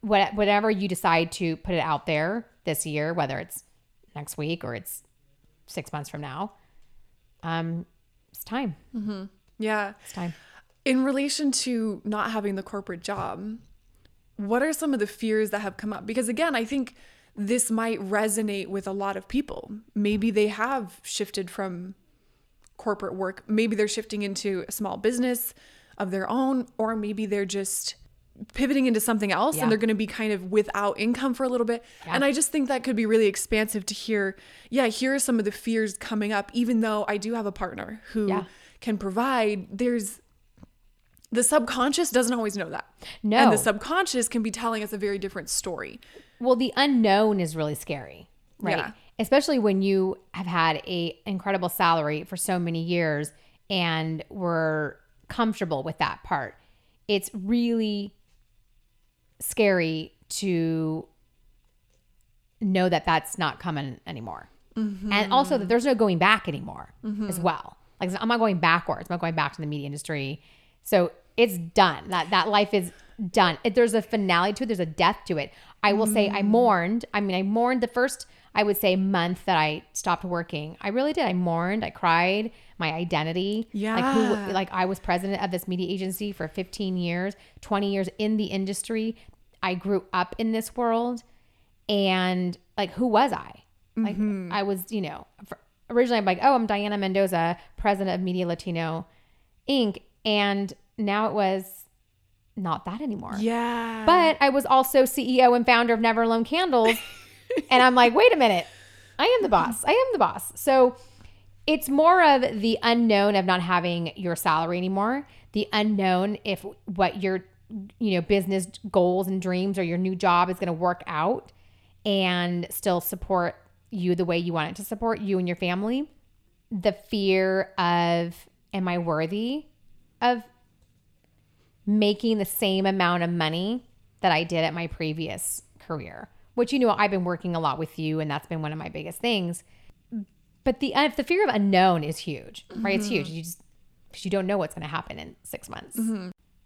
what 0.00 0.34
whatever 0.34 0.70
you 0.70 0.88
decide 0.88 1.32
to 1.32 1.56
put 1.56 1.74
it 1.74 1.80
out 1.80 2.06
there 2.06 2.46
this 2.64 2.86
year, 2.86 3.12
whether 3.12 3.38
it's 3.38 3.64
next 4.14 4.36
week 4.36 4.64
or 4.64 4.74
it's 4.74 5.02
six 5.66 5.92
months 5.92 6.10
from 6.10 6.20
now, 6.20 6.52
um, 7.42 7.86
it's 8.30 8.44
time. 8.44 8.76
yeah. 9.58 9.94
It's 10.02 10.12
time. 10.12 10.34
In 10.84 11.04
relation 11.04 11.50
to 11.52 12.02
not 12.04 12.30
having 12.30 12.56
the 12.56 12.62
corporate 12.62 13.02
job, 13.02 13.58
what 14.36 14.62
are 14.62 14.72
some 14.72 14.92
of 14.92 15.00
the 15.00 15.06
fears 15.06 15.50
that 15.50 15.60
have 15.60 15.76
come 15.76 15.92
up? 15.92 16.04
Because 16.06 16.28
again, 16.28 16.54
I 16.54 16.64
think 16.64 16.94
this 17.36 17.70
might 17.70 17.98
resonate 18.00 18.68
with 18.68 18.86
a 18.86 18.92
lot 18.92 19.16
of 19.16 19.28
people. 19.28 19.70
Maybe 19.94 20.30
they 20.30 20.48
have 20.48 21.00
shifted 21.02 21.50
from 21.50 21.94
corporate 22.76 23.14
work, 23.14 23.44
maybe 23.46 23.76
they're 23.76 23.88
shifting 23.88 24.22
into 24.22 24.64
a 24.68 24.72
small 24.72 24.96
business 24.96 25.54
of 25.96 26.10
their 26.10 26.28
own, 26.28 26.66
or 26.76 26.96
maybe 26.96 27.24
they're 27.24 27.46
just 27.46 27.94
pivoting 28.52 28.86
into 28.86 29.00
something 29.00 29.30
else 29.32 29.56
Yeah. 29.56 29.62
and 29.62 29.70
they're 29.70 29.78
going 29.78 29.88
to 29.88 29.94
be 29.94 30.06
kind 30.06 30.32
of 30.32 30.50
without 30.50 30.98
income 30.98 31.34
for 31.34 31.44
a 31.44 31.48
little 31.48 31.64
bit. 31.66 31.84
Yeah. 32.06 32.14
And 32.14 32.24
I 32.24 32.32
just 32.32 32.50
think 32.50 32.68
that 32.68 32.82
could 32.82 32.96
be 32.96 33.06
really 33.06 33.26
expansive 33.26 33.86
to 33.86 33.94
hear, 33.94 34.36
yeah, 34.70 34.86
here 34.88 35.14
are 35.14 35.18
some 35.18 35.38
of 35.38 35.44
the 35.44 35.52
fears 35.52 35.96
coming 35.96 36.32
up, 36.32 36.50
even 36.52 36.80
though 36.80 37.04
I 37.06 37.16
do 37.16 37.34
have 37.34 37.46
a 37.46 37.52
partner 37.52 38.00
who 38.12 38.26
Yeah. 38.28 38.44
can 38.80 38.98
provide. 38.98 39.68
There's 39.78 40.20
the 41.30 41.42
subconscious 41.42 42.10
doesn't 42.10 42.32
always 42.36 42.56
know 42.56 42.70
that. 42.70 42.86
No. 43.22 43.38
And 43.38 43.52
the 43.52 43.58
subconscious 43.58 44.28
can 44.28 44.42
be 44.42 44.52
telling 44.52 44.82
us 44.84 44.92
a 44.92 44.98
very 44.98 45.18
different 45.18 45.48
story. 45.50 46.00
Well, 46.38 46.54
the 46.54 46.72
unknown 46.76 47.40
is 47.40 47.56
really 47.56 47.74
scary, 47.74 48.28
right? 48.60 48.92
Especially 49.18 49.58
when 49.58 49.82
you 49.82 50.16
have 50.32 50.46
had 50.46 50.76
a 50.86 51.18
incredible 51.26 51.68
salary 51.68 52.22
for 52.24 52.36
so 52.36 52.58
many 52.58 52.82
years 52.82 53.32
and 53.70 54.24
were 54.28 54.98
comfortable 55.28 55.82
with 55.82 55.98
that 55.98 56.22
part. 56.24 56.54
It's 57.08 57.30
really 57.32 58.14
scary 59.40 60.12
to 60.30 61.06
know 62.60 62.88
that 62.88 63.04
that's 63.04 63.38
not 63.38 63.60
coming 63.60 64.00
anymore. 64.06 64.48
And 64.76 65.32
also 65.32 65.56
that 65.58 65.68
there's 65.68 65.84
no 65.84 65.94
going 65.94 66.18
back 66.18 66.48
anymore 66.48 66.92
as 67.28 67.38
well. 67.38 67.76
Like 68.00 68.10
I'm 68.20 68.28
not 68.28 68.38
going 68.38 68.58
backwards. 68.58 69.08
I'm 69.08 69.14
not 69.14 69.20
going 69.20 69.34
back 69.34 69.52
to 69.54 69.60
the 69.60 69.66
media 69.66 69.86
industry. 69.86 70.42
So 70.82 71.12
it's 71.36 71.58
done. 71.58 72.10
That 72.10 72.30
that 72.30 72.48
life 72.48 72.74
is 72.74 72.92
done. 73.30 73.58
If 73.62 73.74
there's 73.74 73.94
a 73.94 74.02
finale 74.02 74.52
to 74.54 74.64
it. 74.64 74.66
There's 74.66 74.80
a 74.80 74.86
death 74.86 75.18
to 75.26 75.36
it. 75.38 75.52
I 75.84 75.92
will 75.92 76.06
say 76.06 76.30
I 76.30 76.40
mm. 76.40 76.46
mourned. 76.46 77.04
I 77.12 77.20
mean, 77.20 77.36
I 77.36 77.42
mourned 77.42 77.82
the 77.82 77.86
first, 77.86 78.26
I 78.54 78.62
would 78.62 78.78
say, 78.78 78.96
month 78.96 79.44
that 79.44 79.58
I 79.58 79.82
stopped 79.92 80.24
working. 80.24 80.78
I 80.80 80.88
really 80.88 81.12
did. 81.12 81.26
I 81.26 81.34
mourned. 81.34 81.84
I 81.84 81.90
cried. 81.90 82.52
My 82.78 82.90
identity. 82.90 83.68
Like 83.74 83.74
Yeah. 83.74 84.14
who 84.46 84.52
like 84.52 84.72
I 84.72 84.86
was 84.86 84.98
president 84.98 85.42
of 85.42 85.50
this 85.50 85.68
media 85.68 85.86
agency 85.92 86.32
for 86.32 86.48
15 86.48 86.96
years, 86.96 87.34
20 87.60 87.92
years 87.92 88.08
in 88.18 88.38
the 88.38 88.46
industry. 88.46 89.14
I 89.62 89.74
grew 89.74 90.04
up 90.12 90.34
in 90.38 90.52
this 90.52 90.74
world 90.74 91.22
and 91.86 92.56
like 92.78 92.92
who 92.92 93.06
was 93.06 93.32
I? 93.32 93.64
Like 93.96 94.16
mm-hmm. 94.16 94.52
I 94.52 94.62
was, 94.62 94.90
you 94.90 95.02
know, 95.02 95.26
for, 95.44 95.58
originally 95.90 96.18
I'm 96.18 96.24
like, 96.24 96.40
oh, 96.42 96.54
I'm 96.54 96.66
Diana 96.66 96.96
Mendoza, 96.96 97.58
president 97.76 98.14
of 98.14 98.24
Media 98.24 98.46
Latino 98.46 99.06
Inc. 99.68 99.98
And 100.24 100.72
now 100.96 101.28
it 101.28 101.34
was 101.34 101.83
not 102.56 102.84
that 102.84 103.00
anymore. 103.00 103.34
Yeah. 103.38 104.04
But 104.06 104.36
I 104.40 104.50
was 104.50 104.66
also 104.66 105.02
CEO 105.02 105.56
and 105.56 105.66
founder 105.66 105.94
of 105.94 106.00
Never 106.00 106.22
Alone 106.22 106.44
Candles. 106.44 106.96
and 107.70 107.82
I'm 107.82 107.94
like, 107.94 108.14
wait 108.14 108.32
a 108.32 108.36
minute. 108.36 108.66
I 109.18 109.24
am 109.24 109.42
the 109.42 109.48
boss. 109.48 109.84
I 109.84 109.90
am 109.90 110.12
the 110.12 110.18
boss. 110.18 110.52
So 110.54 110.96
it's 111.66 111.88
more 111.88 112.22
of 112.22 112.42
the 112.60 112.78
unknown 112.82 113.36
of 113.36 113.44
not 113.44 113.60
having 113.60 114.12
your 114.16 114.36
salary 114.36 114.78
anymore, 114.78 115.26
the 115.52 115.68
unknown 115.72 116.38
if 116.44 116.64
what 116.84 117.22
your 117.22 117.44
you 117.98 118.14
know 118.14 118.20
business 118.20 118.66
goals 118.90 119.26
and 119.26 119.40
dreams 119.40 119.78
or 119.78 119.82
your 119.82 119.98
new 119.98 120.14
job 120.14 120.50
is 120.50 120.56
going 120.56 120.66
to 120.66 120.72
work 120.72 121.02
out 121.06 121.52
and 122.04 122.66
still 122.70 123.00
support 123.00 123.56
you 123.90 124.14
the 124.14 124.24
way 124.24 124.36
you 124.36 124.52
want 124.52 124.70
it 124.70 124.76
to 124.76 124.84
support 124.84 125.20
you 125.20 125.38
and 125.38 125.48
your 125.48 125.56
family. 125.56 126.08
The 126.70 126.92
fear 126.92 127.72
of 127.78 128.34
am 128.72 128.88
I 128.88 128.98
worthy 128.98 129.66
of 130.20 130.42
making 131.86 132.38
the 132.38 132.44
same 132.44 132.86
amount 132.86 133.22
of 133.22 133.30
money 133.30 133.84
that 134.20 134.32
I 134.32 134.44
did 134.44 134.64
at 134.64 134.72
my 134.74 134.86
previous 134.86 135.62
career, 135.78 136.28
which 136.54 136.72
you 136.72 136.78
know 136.78 136.90
I've 136.90 137.10
been 137.10 137.24
working 137.24 137.54
a 137.54 137.60
lot 137.60 137.78
with 137.78 137.98
you, 137.98 138.20
and 138.20 138.30
that's 138.30 138.46
been 138.46 138.62
one 138.62 138.72
of 138.72 138.78
my 138.78 138.88
biggest 138.88 139.20
things. 139.20 139.62
But 140.64 140.80
the 140.80 140.94
uh, 140.94 141.08
the 141.08 141.24
fear 141.24 141.44
of 141.46 141.54
unknown 141.54 142.04
is 142.04 142.18
huge, 142.18 142.66
right? 142.76 142.98
It's 142.98 143.08
huge. 143.08 143.28
You 143.28 143.42
just 143.42 143.60
because 144.10 144.24
you 144.24 144.30
don't 144.30 144.46
know 144.46 144.58
what's 144.58 144.74
going 144.74 144.82
to 144.82 144.88
happen 144.88 145.18
in 145.18 145.36
six 145.42 145.68
months. 145.68 145.98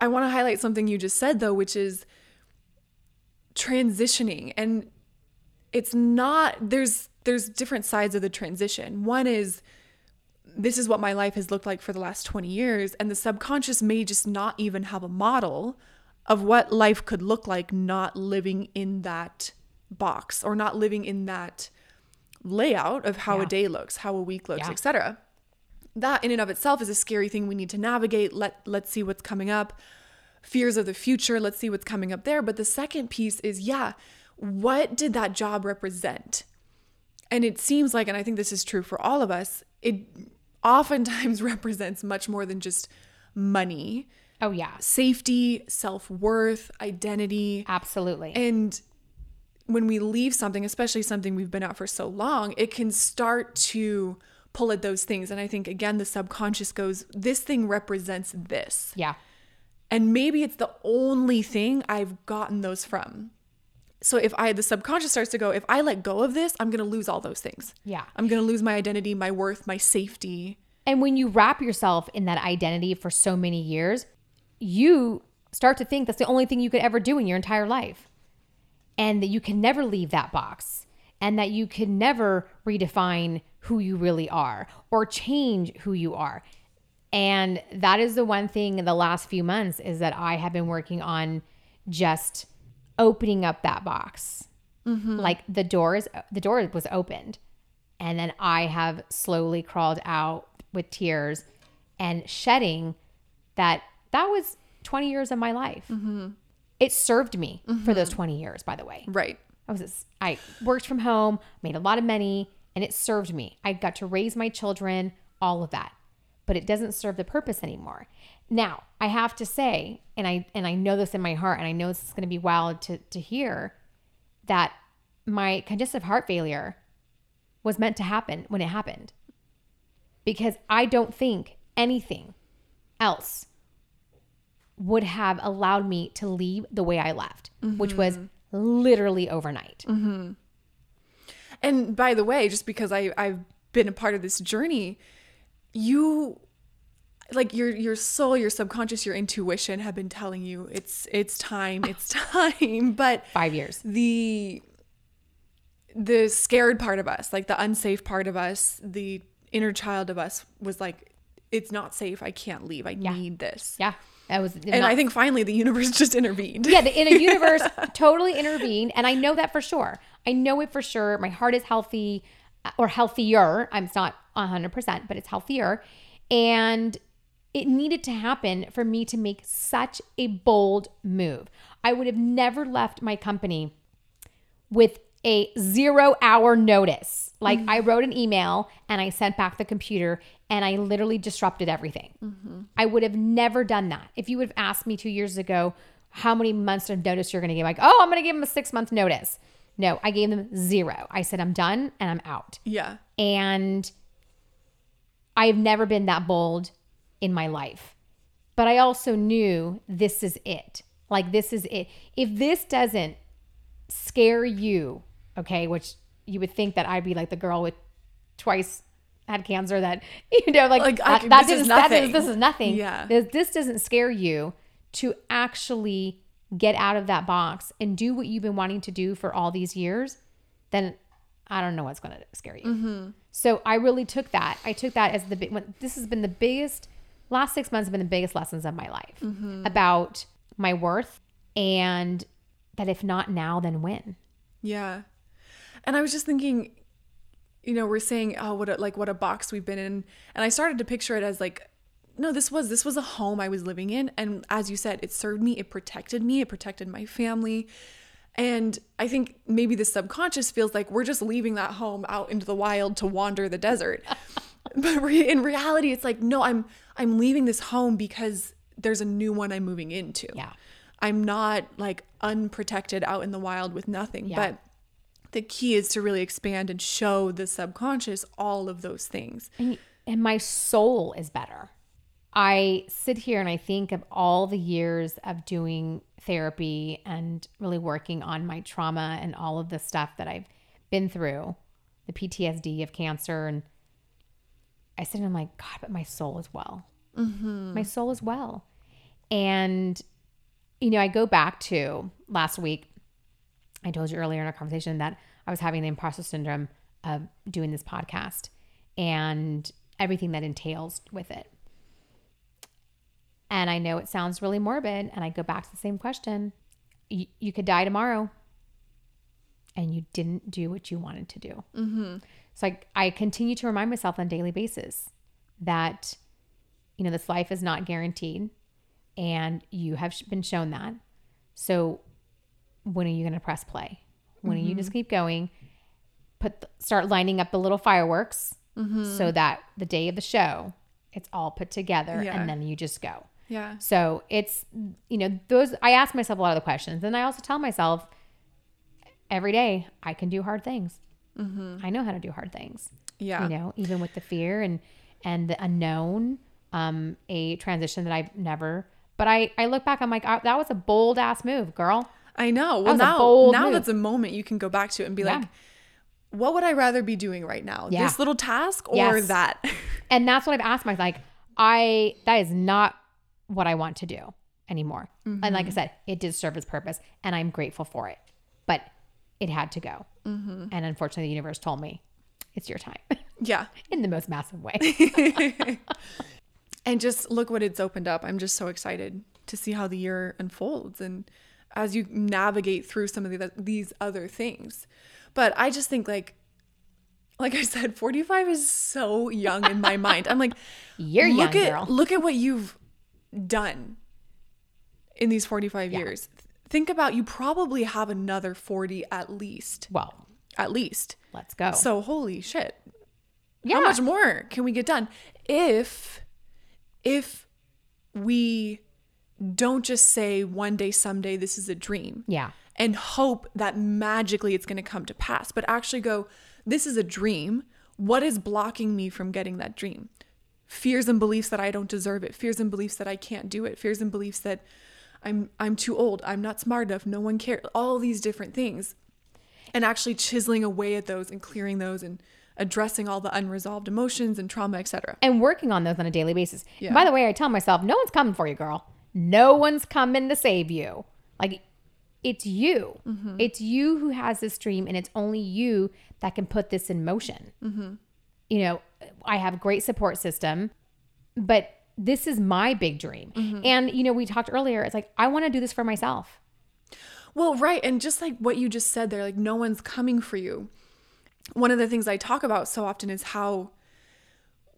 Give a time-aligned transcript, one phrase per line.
[0.01, 2.07] I want to highlight something you just said though, which is
[3.55, 4.89] transitioning and
[5.73, 9.05] it's not there's there's different sides of the transition.
[9.05, 9.63] One is
[10.61, 13.15] this is what my life has looked like for the last 20 years and the
[13.15, 15.79] subconscious may just not even have a model
[16.27, 19.53] of what life could look like not living in that
[19.91, 21.71] box or not living in that
[22.43, 23.43] layout of how Yeah.
[23.45, 24.71] a day looks, how a week looks, Yeah.
[24.73, 25.19] etc.
[25.97, 28.33] That in and of itself is a scary thing we need to navigate.
[28.33, 29.73] Let let's see what's coming up.
[30.42, 32.42] Fears of the future, let's see what's coming up there.
[32.42, 33.92] But the second piece is yeah,
[34.37, 36.44] what did that job represent?
[37.31, 40.07] And it seems like, and I think this is true for all of us, it
[40.64, 42.88] oftentimes represents much more than just
[43.35, 44.09] money,
[44.40, 47.64] Oh yeah, safety, self worth, identity.
[47.68, 48.33] absolutely.
[48.37, 48.81] And
[49.66, 53.55] when we leave something, especially something we've been at for so long, it can start
[53.57, 54.16] to
[54.53, 55.31] pull at those things.
[55.33, 58.92] And I think, again, the subconscious goes, this thing represents this.
[58.97, 59.14] yeah,
[59.90, 63.31] And maybe it's the only thing I've gotten those from.
[64.01, 66.71] So if I, the subconscious starts to go, if I let go of this, I'm
[66.71, 67.75] going to lose all those things.
[67.85, 68.05] yeah.
[68.17, 70.59] I'm going to lose my identity, my worth, my safety.
[70.87, 74.07] And when you wrap yourself in that identity for so many years,
[74.61, 77.67] you start to think that's the only thing you could ever do in your entire
[77.67, 78.09] life.
[78.97, 80.87] And that you can never leave that box
[81.21, 86.43] and that you can never redefine who you really are or change who you are.
[87.13, 90.53] And that is the one thing in the last few months is that I have
[90.53, 91.43] been working on
[91.89, 92.47] just
[92.99, 94.49] opening up that box.
[94.87, 95.17] Mm-hmm.
[95.17, 97.39] Like the doors, the door was opened
[98.01, 101.45] and then I have slowly crawled out with tears
[101.99, 102.95] and shedding
[103.57, 103.83] that
[104.13, 105.85] that was 20 years of my life.
[105.91, 106.29] Mm-hmm.
[106.79, 108.17] It served me for those mm-hmm.
[108.17, 109.05] 20 years, by the way.
[109.09, 109.39] Right.
[109.69, 113.59] I was I worked from home, made a lot of money, and it served me.
[113.65, 115.93] I got to raise my children, all of that.
[116.47, 118.07] But it doesn't serve the purpose anymore.
[118.51, 121.67] Now, I have to say, and I and I know this in my heart, and
[121.67, 123.75] I know this is going to be wild to to hear
[124.47, 124.73] that
[125.27, 126.77] my congestive heart failure
[127.63, 129.13] was meant to happen when it happened.
[130.25, 132.35] Because I don't think anything
[133.01, 133.47] else
[134.77, 138.83] would have allowed me to leave the way I left, which was mm-hmm.
[138.83, 139.85] literally overnight.
[139.89, 140.33] Mm-hmm.
[141.63, 143.41] And by the way, just because I, I've
[143.73, 144.99] been a part of this journey,
[145.73, 146.41] you
[147.33, 151.85] like your your soul, your subconscious, your intuition have been telling you it's it's time,
[151.85, 152.93] it's time.
[152.93, 153.81] But Five years.
[153.85, 154.62] the
[155.95, 160.19] the scared part of us, like the unsafe part of us, the inner child of
[160.19, 161.12] us was like,
[161.51, 162.23] it's not safe.
[162.23, 162.87] I can't leave.
[162.87, 163.77] I need this.
[163.79, 163.95] Yeah.
[164.29, 166.67] That was And I think finally the universe just intervened.
[166.67, 167.62] yeah, the inner universe
[167.95, 168.93] totally intervened.
[168.95, 169.99] And I know that for sure.
[170.27, 171.17] I know it for sure.
[171.19, 172.23] My heart is healthy
[172.64, 173.69] uh, or healthier.
[173.73, 175.83] I'm it's not 100%, but it's healthier.
[176.31, 176.97] And
[177.55, 181.49] it needed to happen for me to make such a bold move.
[181.83, 183.75] I would have never left my company
[184.71, 187.33] with a zero hour notice.
[187.41, 191.69] Like I wrote an email and I sent back the computer and I literally disrupted
[191.69, 192.15] everything.
[192.77, 194.11] I would have never done that.
[194.17, 195.75] If you would have asked me two years ago
[196.11, 198.35] how many months of notice you're going to give, like, oh, I'm going to give
[198.35, 199.39] them a six month notice.
[199.77, 201.07] No, I gave them zero.
[201.11, 202.59] I said, I'm done and I'm out.
[202.65, 202.97] Yeah.
[203.19, 203.91] And
[205.37, 206.73] I've never been that bold
[207.20, 207.94] in my life.
[208.57, 210.83] But I also knew this is it.
[211.11, 211.88] Like, this is it.
[212.16, 213.16] If this doesn't
[213.88, 215.02] scare you,
[215.37, 215.94] okay, which
[216.26, 217.74] you would think that I'd be like the girl with
[218.37, 218.83] twice
[219.28, 220.02] had cancer that,
[220.33, 222.12] you know, like, Like, I- that, that this is that is- nothing.
[222.12, 222.74] this is nothing.
[222.74, 223.07] Yeah.
[223.07, 224.52] This, this doesn't scare you
[224.92, 226.20] to actually
[226.57, 229.50] get out of that box and do what you've been wanting to do for all
[229.50, 230.18] these years,
[230.70, 230.94] then
[231.46, 232.64] I don't know what's going to scare you.
[232.64, 233.11] Mm-hmm.
[233.31, 234.59] So I really took that.
[234.64, 236.88] I took that as the big this has been the biggest
[237.31, 239.64] last 6 months have been the biggest lessons of my life mm-hmm.
[239.67, 241.21] about my worth
[241.57, 242.25] and
[242.77, 244.17] that if not now then when.
[244.62, 245.03] Yeah.
[245.85, 246.73] And I was just thinking,
[247.62, 250.05] you know, we're saying, oh, what a, like what a box we've been in.
[250.35, 251.69] And I started to picture it as like,
[252.17, 254.11] no, this was this was a home I was living in.
[254.17, 257.69] And as you said, it served me, it protected me, it protected my family.
[258.35, 262.47] And I think maybe the subconscious feels like we're just leaving that home out into
[262.47, 264.05] the wild to wander the desert.
[264.77, 266.64] but re- in reality, it's like, no, I'm
[266.99, 270.27] I'm leaving this home because there's a new one I'm moving into.
[270.35, 270.53] Yeah.
[271.01, 274.27] I'm not like unprotected out in the wild with nothing.
[274.29, 274.37] Yeah.
[274.37, 274.59] But
[275.33, 279.51] the key is to really expand and show the subconscious all of those things.
[279.59, 281.71] and, and my soul is better.
[282.33, 287.79] I sit here and I think of all the years of doing therapy and really
[287.79, 290.47] working on my trauma and all of the stuff that I've
[290.91, 291.57] been through,
[292.07, 293.47] the PTSD of cancer.
[293.47, 293.63] And
[294.99, 296.85] I sit and I'm like, God, but my soul is well.
[297.75, 298.65] My soul is well.
[299.31, 300.01] And,
[300.81, 302.87] you know, I go back to last week.
[303.85, 306.69] I told you earlier in our conversation that I was having the imposter syndrome
[307.05, 308.49] of doing this podcast
[308.97, 311.51] and everything that entails with it.
[313.51, 316.53] And I know it sounds really morbid, and I go back to the same question.
[317.09, 318.31] You, you could die tomorrow,
[319.75, 321.65] and you didn't do what you wanted to do.
[321.75, 322.17] Mm-hmm.
[322.59, 325.11] So I, I continue to remind myself on a daily basis
[325.61, 326.16] that,
[326.97, 328.51] you know, this life is not guaranteed,
[329.16, 330.94] and you have been shown that.
[331.55, 332.01] So
[332.83, 334.01] when are you going to press play?
[334.40, 334.99] When are you just mm-hmm.
[334.99, 335.51] keep going?
[336.40, 339.05] Put the, start lining up the little fireworks mm-hmm.
[339.05, 340.75] so that the day of the show,
[341.12, 342.40] it's all put together, Yeah.
[342.40, 343.27] and then you just go.
[343.47, 343.79] Yeah.
[343.79, 344.66] So it's,
[345.09, 347.05] you know, those, I ask myself a lot of the questions.
[347.05, 348.09] And I also tell myself
[349.31, 350.99] every day, I can do hard things.
[351.38, 353.44] I know how to do hard things, Yeah.
[353.44, 354.81] you know, even with the fear and,
[355.24, 356.38] and the unknown,
[356.72, 360.57] um, a transition that I've never, but I, I look back, I'm like, "Ah, that
[360.59, 362.09] was a bold ass move, girl.
[362.37, 362.81] I know.
[362.81, 363.72] Well, a now now move.
[363.74, 365.38] that's a moment you can go back to it and be Yeah.
[365.38, 365.48] like,
[366.31, 367.88] what would I rather be doing right now?
[367.90, 368.03] Yeah.
[368.05, 369.29] This little task or Yes.
[369.29, 369.64] that?
[370.11, 370.98] And that's what I've asked myself.
[371.01, 371.16] Like,
[371.57, 372.94] I, that is not
[373.48, 374.33] what I want to do
[374.70, 375.09] anymore.
[375.24, 378.18] And like I said, it did serve its purpose and I'm grateful for it,
[378.66, 378.81] but
[379.40, 380.07] it had to go.
[380.27, 380.66] Mm-hmm.
[380.72, 382.03] And unfortunately, the universe told me
[382.55, 382.98] it's your time
[383.40, 383.66] yeah.
[383.90, 385.79] in the most massive way.
[386.88, 388.24] And just look what it's opened up.
[388.24, 391.31] I'm just so excited to see how the year unfolds and
[391.77, 394.87] as you navigate through some of the, these other things.
[395.35, 396.35] But I just think like
[397.38, 400.29] like I said 45 is so young in my mind.
[400.29, 400.55] I'm like
[400.96, 401.87] You're look young, at girl.
[401.94, 402.79] look at what you've
[403.46, 403.98] done
[405.16, 406.31] in these 45 years.
[406.70, 409.88] Think about you probably have another 40 at least.
[409.90, 410.26] Well,
[410.57, 411.16] At least.
[411.33, 411.72] let's go.
[411.72, 412.74] So holy shit.
[413.64, 413.76] yeah.
[413.76, 415.09] How much more can we get done
[415.46, 416.20] if
[417.04, 417.46] if
[418.14, 418.81] we
[419.54, 422.50] don't just say one day someday this is a dream Yeah.
[422.76, 426.26] and hope that magically it's going to come to pass, but actually go
[426.66, 427.62] this is a dream.
[427.96, 430.09] What is blocking me from getting that dream?
[430.66, 433.64] Fears and beliefs that I don't deserve it, fears and beliefs that I can't do
[433.64, 434.61] it, fears and beliefs that
[435.24, 437.64] I'm I'm too old, I'm not smart enough, no one cares.
[437.74, 438.94] All these different things.
[439.74, 442.22] And actually chiseling away at those and clearing those and
[442.57, 445.16] addressing all the unresolved emotions and trauma, etc.
[445.22, 446.64] And working on those on a daily basis.
[446.78, 446.92] Yeah.
[446.92, 448.87] By the way, I tell myself, no one's coming for you, girl.
[449.14, 451.04] No one's coming to save you.
[451.40, 451.62] Like,
[452.24, 452.98] it's you.
[453.07, 453.37] Mm-hmm.
[453.38, 457.04] It's you who has this dream, and it's only you that can put this in
[457.04, 457.52] motion.
[457.62, 457.94] Mm-hmm.
[458.50, 458.81] You know,
[459.24, 460.70] I have a great support system,
[461.37, 463.33] but this is my big dream.
[463.35, 463.61] Mm-hmm.
[463.65, 466.41] And, you know, we talked earlier, it's like, I want to do this for myself.
[467.35, 467.81] Well, right.
[467.85, 470.69] And just like what you just said there, like no one's coming for you.
[471.53, 473.71] One of the things I talk about so often is how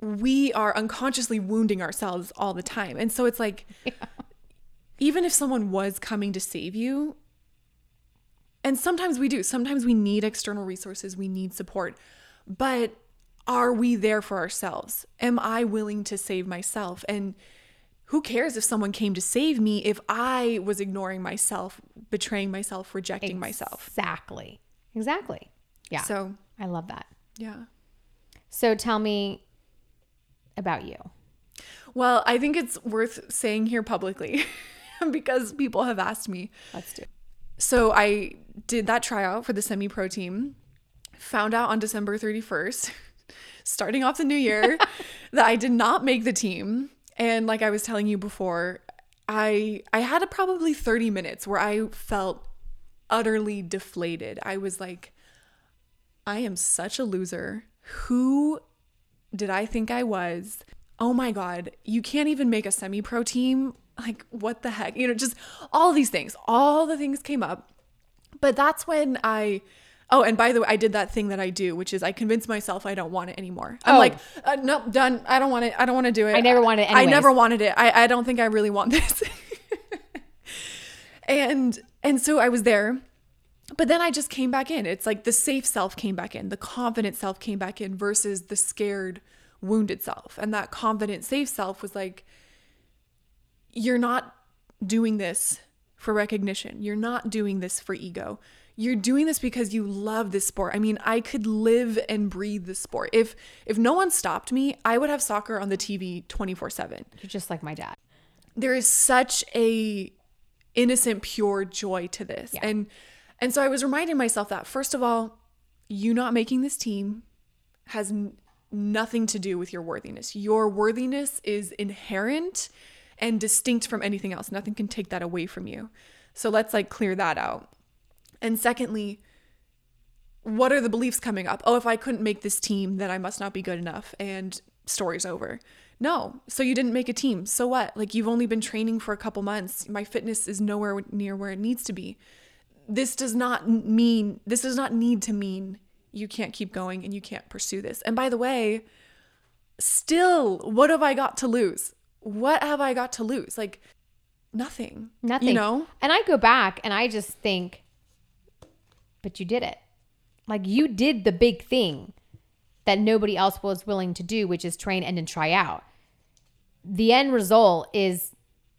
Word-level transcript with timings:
we 0.00 0.52
are 0.54 0.74
unconsciously 0.76 1.38
wounding 1.38 1.82
ourselves 1.82 2.32
all 2.36 2.54
the 2.54 2.62
time. 2.62 2.96
And 2.96 3.12
so 3.12 3.26
it's 3.26 3.38
like, 3.38 3.66
even 4.98 5.24
if 5.24 5.32
someone 5.32 5.70
was 5.70 5.98
coming 5.98 6.32
to 6.32 6.40
save 6.40 6.74
you, 6.74 7.16
and 8.64 8.78
sometimes 8.78 9.18
we 9.18 9.28
do, 9.28 9.42
sometimes 9.42 9.84
we 9.84 9.94
need 9.94 10.24
external 10.24 10.64
resources, 10.64 11.16
we 11.16 11.28
need 11.28 11.54
support, 11.54 11.96
but 12.46 12.94
are 13.50 13.72
we 13.72 13.96
there 13.96 14.22
for 14.22 14.38
ourselves? 14.38 15.04
Am 15.18 15.38
I 15.40 15.64
willing 15.64 16.04
to 16.04 16.16
save 16.16 16.46
myself? 16.46 17.04
And 17.08 17.34
who 18.06 18.22
cares 18.22 18.56
if 18.56 18.62
someone 18.62 18.92
came 18.92 19.12
to 19.14 19.20
save 19.20 19.58
me 19.58 19.84
if 19.84 19.98
I 20.08 20.60
was 20.62 20.80
ignoring 20.80 21.20
myself, 21.20 21.80
betraying 22.10 22.52
myself, 22.52 22.94
rejecting 22.94 23.40
myself? 23.40 23.88
Exactly. 23.88 24.60
Exactly. 24.94 25.50
Yeah. 25.90 26.02
So, 26.02 26.34
I 26.60 26.66
love 26.66 26.86
that. 26.88 27.06
yeah. 27.36 27.64
So 28.50 28.74
tell 28.74 28.98
me 29.00 29.44
about 30.56 30.84
you. 30.84 30.96
Well, 31.94 32.22
I 32.26 32.38
think 32.38 32.56
it's 32.56 32.82
worth 32.84 33.32
saying 33.32 33.66
here 33.66 33.82
publicly 33.82 34.44
because 35.10 35.52
people 35.52 35.84
have 35.84 35.98
asked 35.98 36.28
me. 36.28 36.50
Let's 36.74 36.92
do 36.92 37.02
it. 37.02 37.08
So 37.58 37.92
I 37.92 38.32
did 38.66 38.86
that 38.86 39.02
tryout 39.02 39.44
for 39.44 39.52
the 39.52 39.62
semi 39.62 39.88
pro 39.88 40.06
team, 40.08 40.56
found 41.16 41.52
out 41.54 41.68
on 41.70 41.78
December 41.78 42.18
31st, 42.18 42.90
starting 43.70 44.04
off 44.04 44.18
the 44.18 44.24
new 44.24 44.36
year, 44.36 44.78
that 45.32 45.46
I 45.46 45.56
did 45.56 45.72
not 45.72 46.04
make 46.04 46.24
the 46.24 46.32
team. 46.32 46.90
And 47.16 47.46
like 47.46 47.62
I 47.62 47.70
was 47.70 47.82
telling 47.82 48.06
you 48.06 48.18
before, 48.18 48.80
I 49.28 49.82
I 49.92 50.00
had 50.00 50.22
a 50.22 50.26
probably 50.26 50.74
30 50.74 51.10
minutes 51.10 51.46
where 51.46 51.60
I 51.60 51.86
felt 51.88 52.46
utterly 53.08 53.62
deflated. 53.62 54.38
I 54.42 54.56
was 54.56 54.80
like, 54.80 55.12
I 56.26 56.38
am 56.38 56.56
such 56.56 56.98
a 56.98 57.04
loser. 57.04 57.64
Who 57.80 58.60
did 59.34 59.50
I 59.50 59.66
think 59.66 59.90
I 59.90 60.02
was? 60.02 60.64
Oh 60.98 61.12
my 61.12 61.32
God, 61.32 61.70
you 61.84 62.02
can't 62.02 62.28
even 62.28 62.50
make 62.50 62.66
a 62.66 62.72
semi 62.72 63.02
pro 63.02 63.22
team. 63.22 63.74
Like, 63.98 64.24
what 64.30 64.62
the 64.62 64.70
heck? 64.70 64.96
You 64.96 65.08
know, 65.08 65.14
just 65.14 65.34
all 65.72 65.92
these 65.92 66.10
things, 66.10 66.34
all 66.46 66.86
the 66.86 66.96
things 66.96 67.20
came 67.20 67.42
up. 67.42 67.70
But 68.40 68.56
that's 68.56 68.86
when 68.86 69.18
I, 69.22 69.60
oh, 70.12 70.22
and 70.22 70.36
by 70.36 70.52
the 70.52 70.60
way, 70.60 70.66
I 70.68 70.76
did 70.76 70.92
that 70.92 71.12
thing 71.12 71.28
that 71.28 71.40
I 71.40 71.50
do, 71.50 71.76
which 71.76 71.92
is 71.92 72.02
I 72.02 72.12
convince 72.12 72.48
myself 72.48 72.86
I 72.86 72.94
don't 72.94 73.12
want 73.12 73.30
it 73.30 73.38
anymore. 73.38 73.78
I'm 73.84 73.96
Oh. 73.96 73.98
like, 73.98 74.14
uh, 74.44 74.56
nope, 74.62 74.90
done. 74.90 75.22
I 75.26 75.38
don't 75.38 75.50
want 75.50 75.64
it. 75.64 75.74
I 75.78 75.86
don't 75.86 75.94
want 75.94 76.06
to 76.06 76.12
do 76.12 76.26
it. 76.26 76.34
I 76.34 76.40
never 76.40 76.60
wanted 76.60 76.82
it 76.82 76.90
I 76.90 77.04
never 77.04 77.32
wanted 77.32 77.60
it. 77.60 77.74
I, 77.76 78.04
I 78.04 78.06
don't 78.06 78.24
think 78.24 78.40
I 78.40 78.46
really 78.46 78.70
want 78.70 78.90
this. 78.90 79.22
and 81.28 81.78
and 82.02 82.20
so 82.20 82.38
I 82.38 82.48
was 82.48 82.62
there. 82.62 82.98
But 83.76 83.86
then 83.86 84.00
I 84.00 84.10
just 84.10 84.30
came 84.30 84.50
back 84.50 84.68
in. 84.70 84.84
It's 84.84 85.06
like 85.06 85.22
the 85.22 85.32
safe 85.32 85.64
self 85.64 85.94
came 85.94 86.16
back 86.16 86.34
in, 86.34 86.48
the 86.48 86.56
confident 86.56 87.16
self 87.16 87.38
came 87.38 87.58
back 87.58 87.80
in 87.80 87.96
versus 87.96 88.42
the 88.42 88.56
scared, 88.56 89.20
wounded 89.60 90.02
self. 90.02 90.38
And 90.38 90.52
that 90.52 90.72
confident, 90.72 91.24
safe 91.24 91.48
self 91.48 91.80
was 91.80 91.94
like, 91.94 92.24
you're 93.72 93.98
not 93.98 94.34
doing 94.84 95.18
this 95.18 95.60
for 95.94 96.12
recognition. 96.12 96.82
You're 96.82 96.96
not 96.96 97.30
doing 97.30 97.60
this 97.60 97.78
for 97.78 97.94
ego. 97.94 98.40
You're 98.80 98.96
doing 98.96 99.26
this 99.26 99.38
because 99.38 99.74
you 99.74 99.86
love 99.86 100.32
this 100.32 100.46
sport. 100.46 100.74
I 100.74 100.78
mean, 100.78 100.98
I 101.04 101.20
could 101.20 101.46
live 101.46 101.98
and 102.08 102.30
breathe 102.30 102.64
this 102.64 102.78
sport. 102.78 103.10
If 103.12 103.36
if 103.66 103.76
no 103.76 103.92
one 103.92 104.10
stopped 104.10 104.52
me, 104.52 104.78
I 104.86 104.96
would 104.96 105.10
have 105.10 105.20
soccer 105.20 105.60
on 105.60 105.68
the 105.68 105.76
TV 105.76 106.26
24/7 106.28 107.04
You're 107.20 107.28
just 107.28 107.50
like 107.50 107.62
my 107.62 107.74
dad. 107.74 107.94
there 108.56 108.74
is 108.74 108.86
such 108.86 109.44
a 109.54 110.10
innocent 110.74 111.20
pure 111.20 111.66
joy 111.66 112.06
to 112.06 112.24
this. 112.24 112.54
And 112.62 112.86
and 113.38 113.52
so 113.52 113.60
i 113.62 113.68
was 113.68 113.82
reminding 113.84 114.16
myself 114.16 114.48
that 114.48 114.66
first 114.66 114.94
of 114.94 115.02
all 115.02 115.38
you 115.88 116.14
not 116.14 116.32
making 116.32 116.62
this 116.62 116.76
team 116.78 117.22
has 117.88 118.10
n- 118.10 118.32
nothing 118.72 119.26
to 119.26 119.38
do 119.38 119.58
with 119.58 119.74
your 119.74 119.82
worthiness. 119.82 120.34
Your 120.34 120.70
worthiness 120.70 121.40
is 121.44 121.72
inherent 121.72 122.70
and 123.18 123.38
distinct 123.38 123.86
from 123.88 124.02
anything 124.02 124.32
else. 124.32 124.50
Nothing 124.50 124.74
can 124.74 124.88
take 124.88 125.10
that 125.10 125.20
away 125.20 125.44
from 125.44 125.66
you. 125.66 125.90
So 126.32 126.48
let's 126.48 126.72
like 126.72 126.88
clear 126.88 127.14
that 127.16 127.36
out 127.36 127.68
and 128.40 128.58
secondly 128.58 129.20
what 130.42 130.72
are 130.72 130.80
the 130.80 130.88
beliefs 130.88 131.20
coming 131.20 131.46
up? 131.46 131.62
Oh, 131.66 131.76
if 131.76 131.86
I 131.86 131.96
couldn't 131.96 132.22
make 132.22 132.40
this 132.40 132.60
team, 132.60 132.96
then 132.96 133.10
I 133.10 133.18
must 133.18 133.40
not 133.40 133.52
be 133.52 133.62
good 133.62 133.78
enough 133.78 134.14
and 134.18 134.60
story's 134.86 135.26
over. 135.26 135.60
No. 135.98 136.40
So 136.48 136.62
you 136.62 136.74
didn't 136.74 136.94
make 136.94 137.08
a 137.08 137.12
team. 137.12 137.44
So 137.46 137.66
what? 137.66 137.96
Like 137.96 138.14
you've 138.14 138.28
only 138.28 138.46
been 138.46 138.60
training 138.60 139.00
for 139.00 139.12
a 139.12 139.18
couple 139.18 139.42
months. 139.42 139.88
My 139.88 140.04
fitness 140.04 140.48
is 140.48 140.60
nowhere 140.60 141.00
near 141.12 141.36
where 141.36 141.50
it 141.50 141.58
needs 141.58 141.84
to 141.84 141.92
be. 141.92 142.16
This 142.88 143.14
does 143.14 143.34
not 143.34 143.68
mean 143.68 144.40
this 144.46 144.62
does 144.62 144.76
not 144.76 144.94
need 144.94 145.22
to 145.22 145.32
mean 145.32 145.78
you 146.10 146.26
can't 146.26 146.52
keep 146.52 146.72
going 146.72 147.04
and 147.04 147.14
you 147.14 147.20
can't 147.20 147.48
pursue 147.48 147.82
this. 147.82 148.02
And 148.02 148.16
by 148.16 148.28
the 148.28 148.38
way, 148.38 148.84
still, 149.78 150.58
what 150.58 150.90
have 150.90 151.02
I 151.02 151.14
got 151.14 151.36
to 151.38 151.46
lose? 151.46 151.94
What 152.20 152.62
have 152.62 152.80
I 152.80 152.94
got 152.94 153.12
to 153.12 153.24
lose? 153.24 153.56
Like 153.58 153.80
nothing. 154.52 155.10
Nothing. 155.22 155.48
You 155.48 155.54
know? 155.54 155.86
And 156.00 156.12
I 156.12 156.22
go 156.22 156.36
back 156.36 156.80
and 156.82 156.92
I 156.92 157.06
just 157.06 157.30
think, 157.30 157.84
but 159.22 159.40
you 159.40 159.46
did 159.46 159.62
it. 159.62 159.78
Like 160.46 160.66
you 160.66 160.88
did 160.88 161.24
the 161.24 161.32
big 161.32 161.64
thing 161.64 162.12
that 162.84 162.98
nobody 162.98 163.36
else 163.36 163.62
was 163.62 163.86
willing 163.86 164.14
to 164.14 164.22
do, 164.22 164.48
which 164.48 164.64
is 164.64 164.76
train 164.76 165.02
and 165.02 165.16
then 165.16 165.26
try 165.26 165.52
out. 165.52 165.84
The 166.84 167.12
end 167.12 167.32
result 167.32 167.88
is 167.92 168.34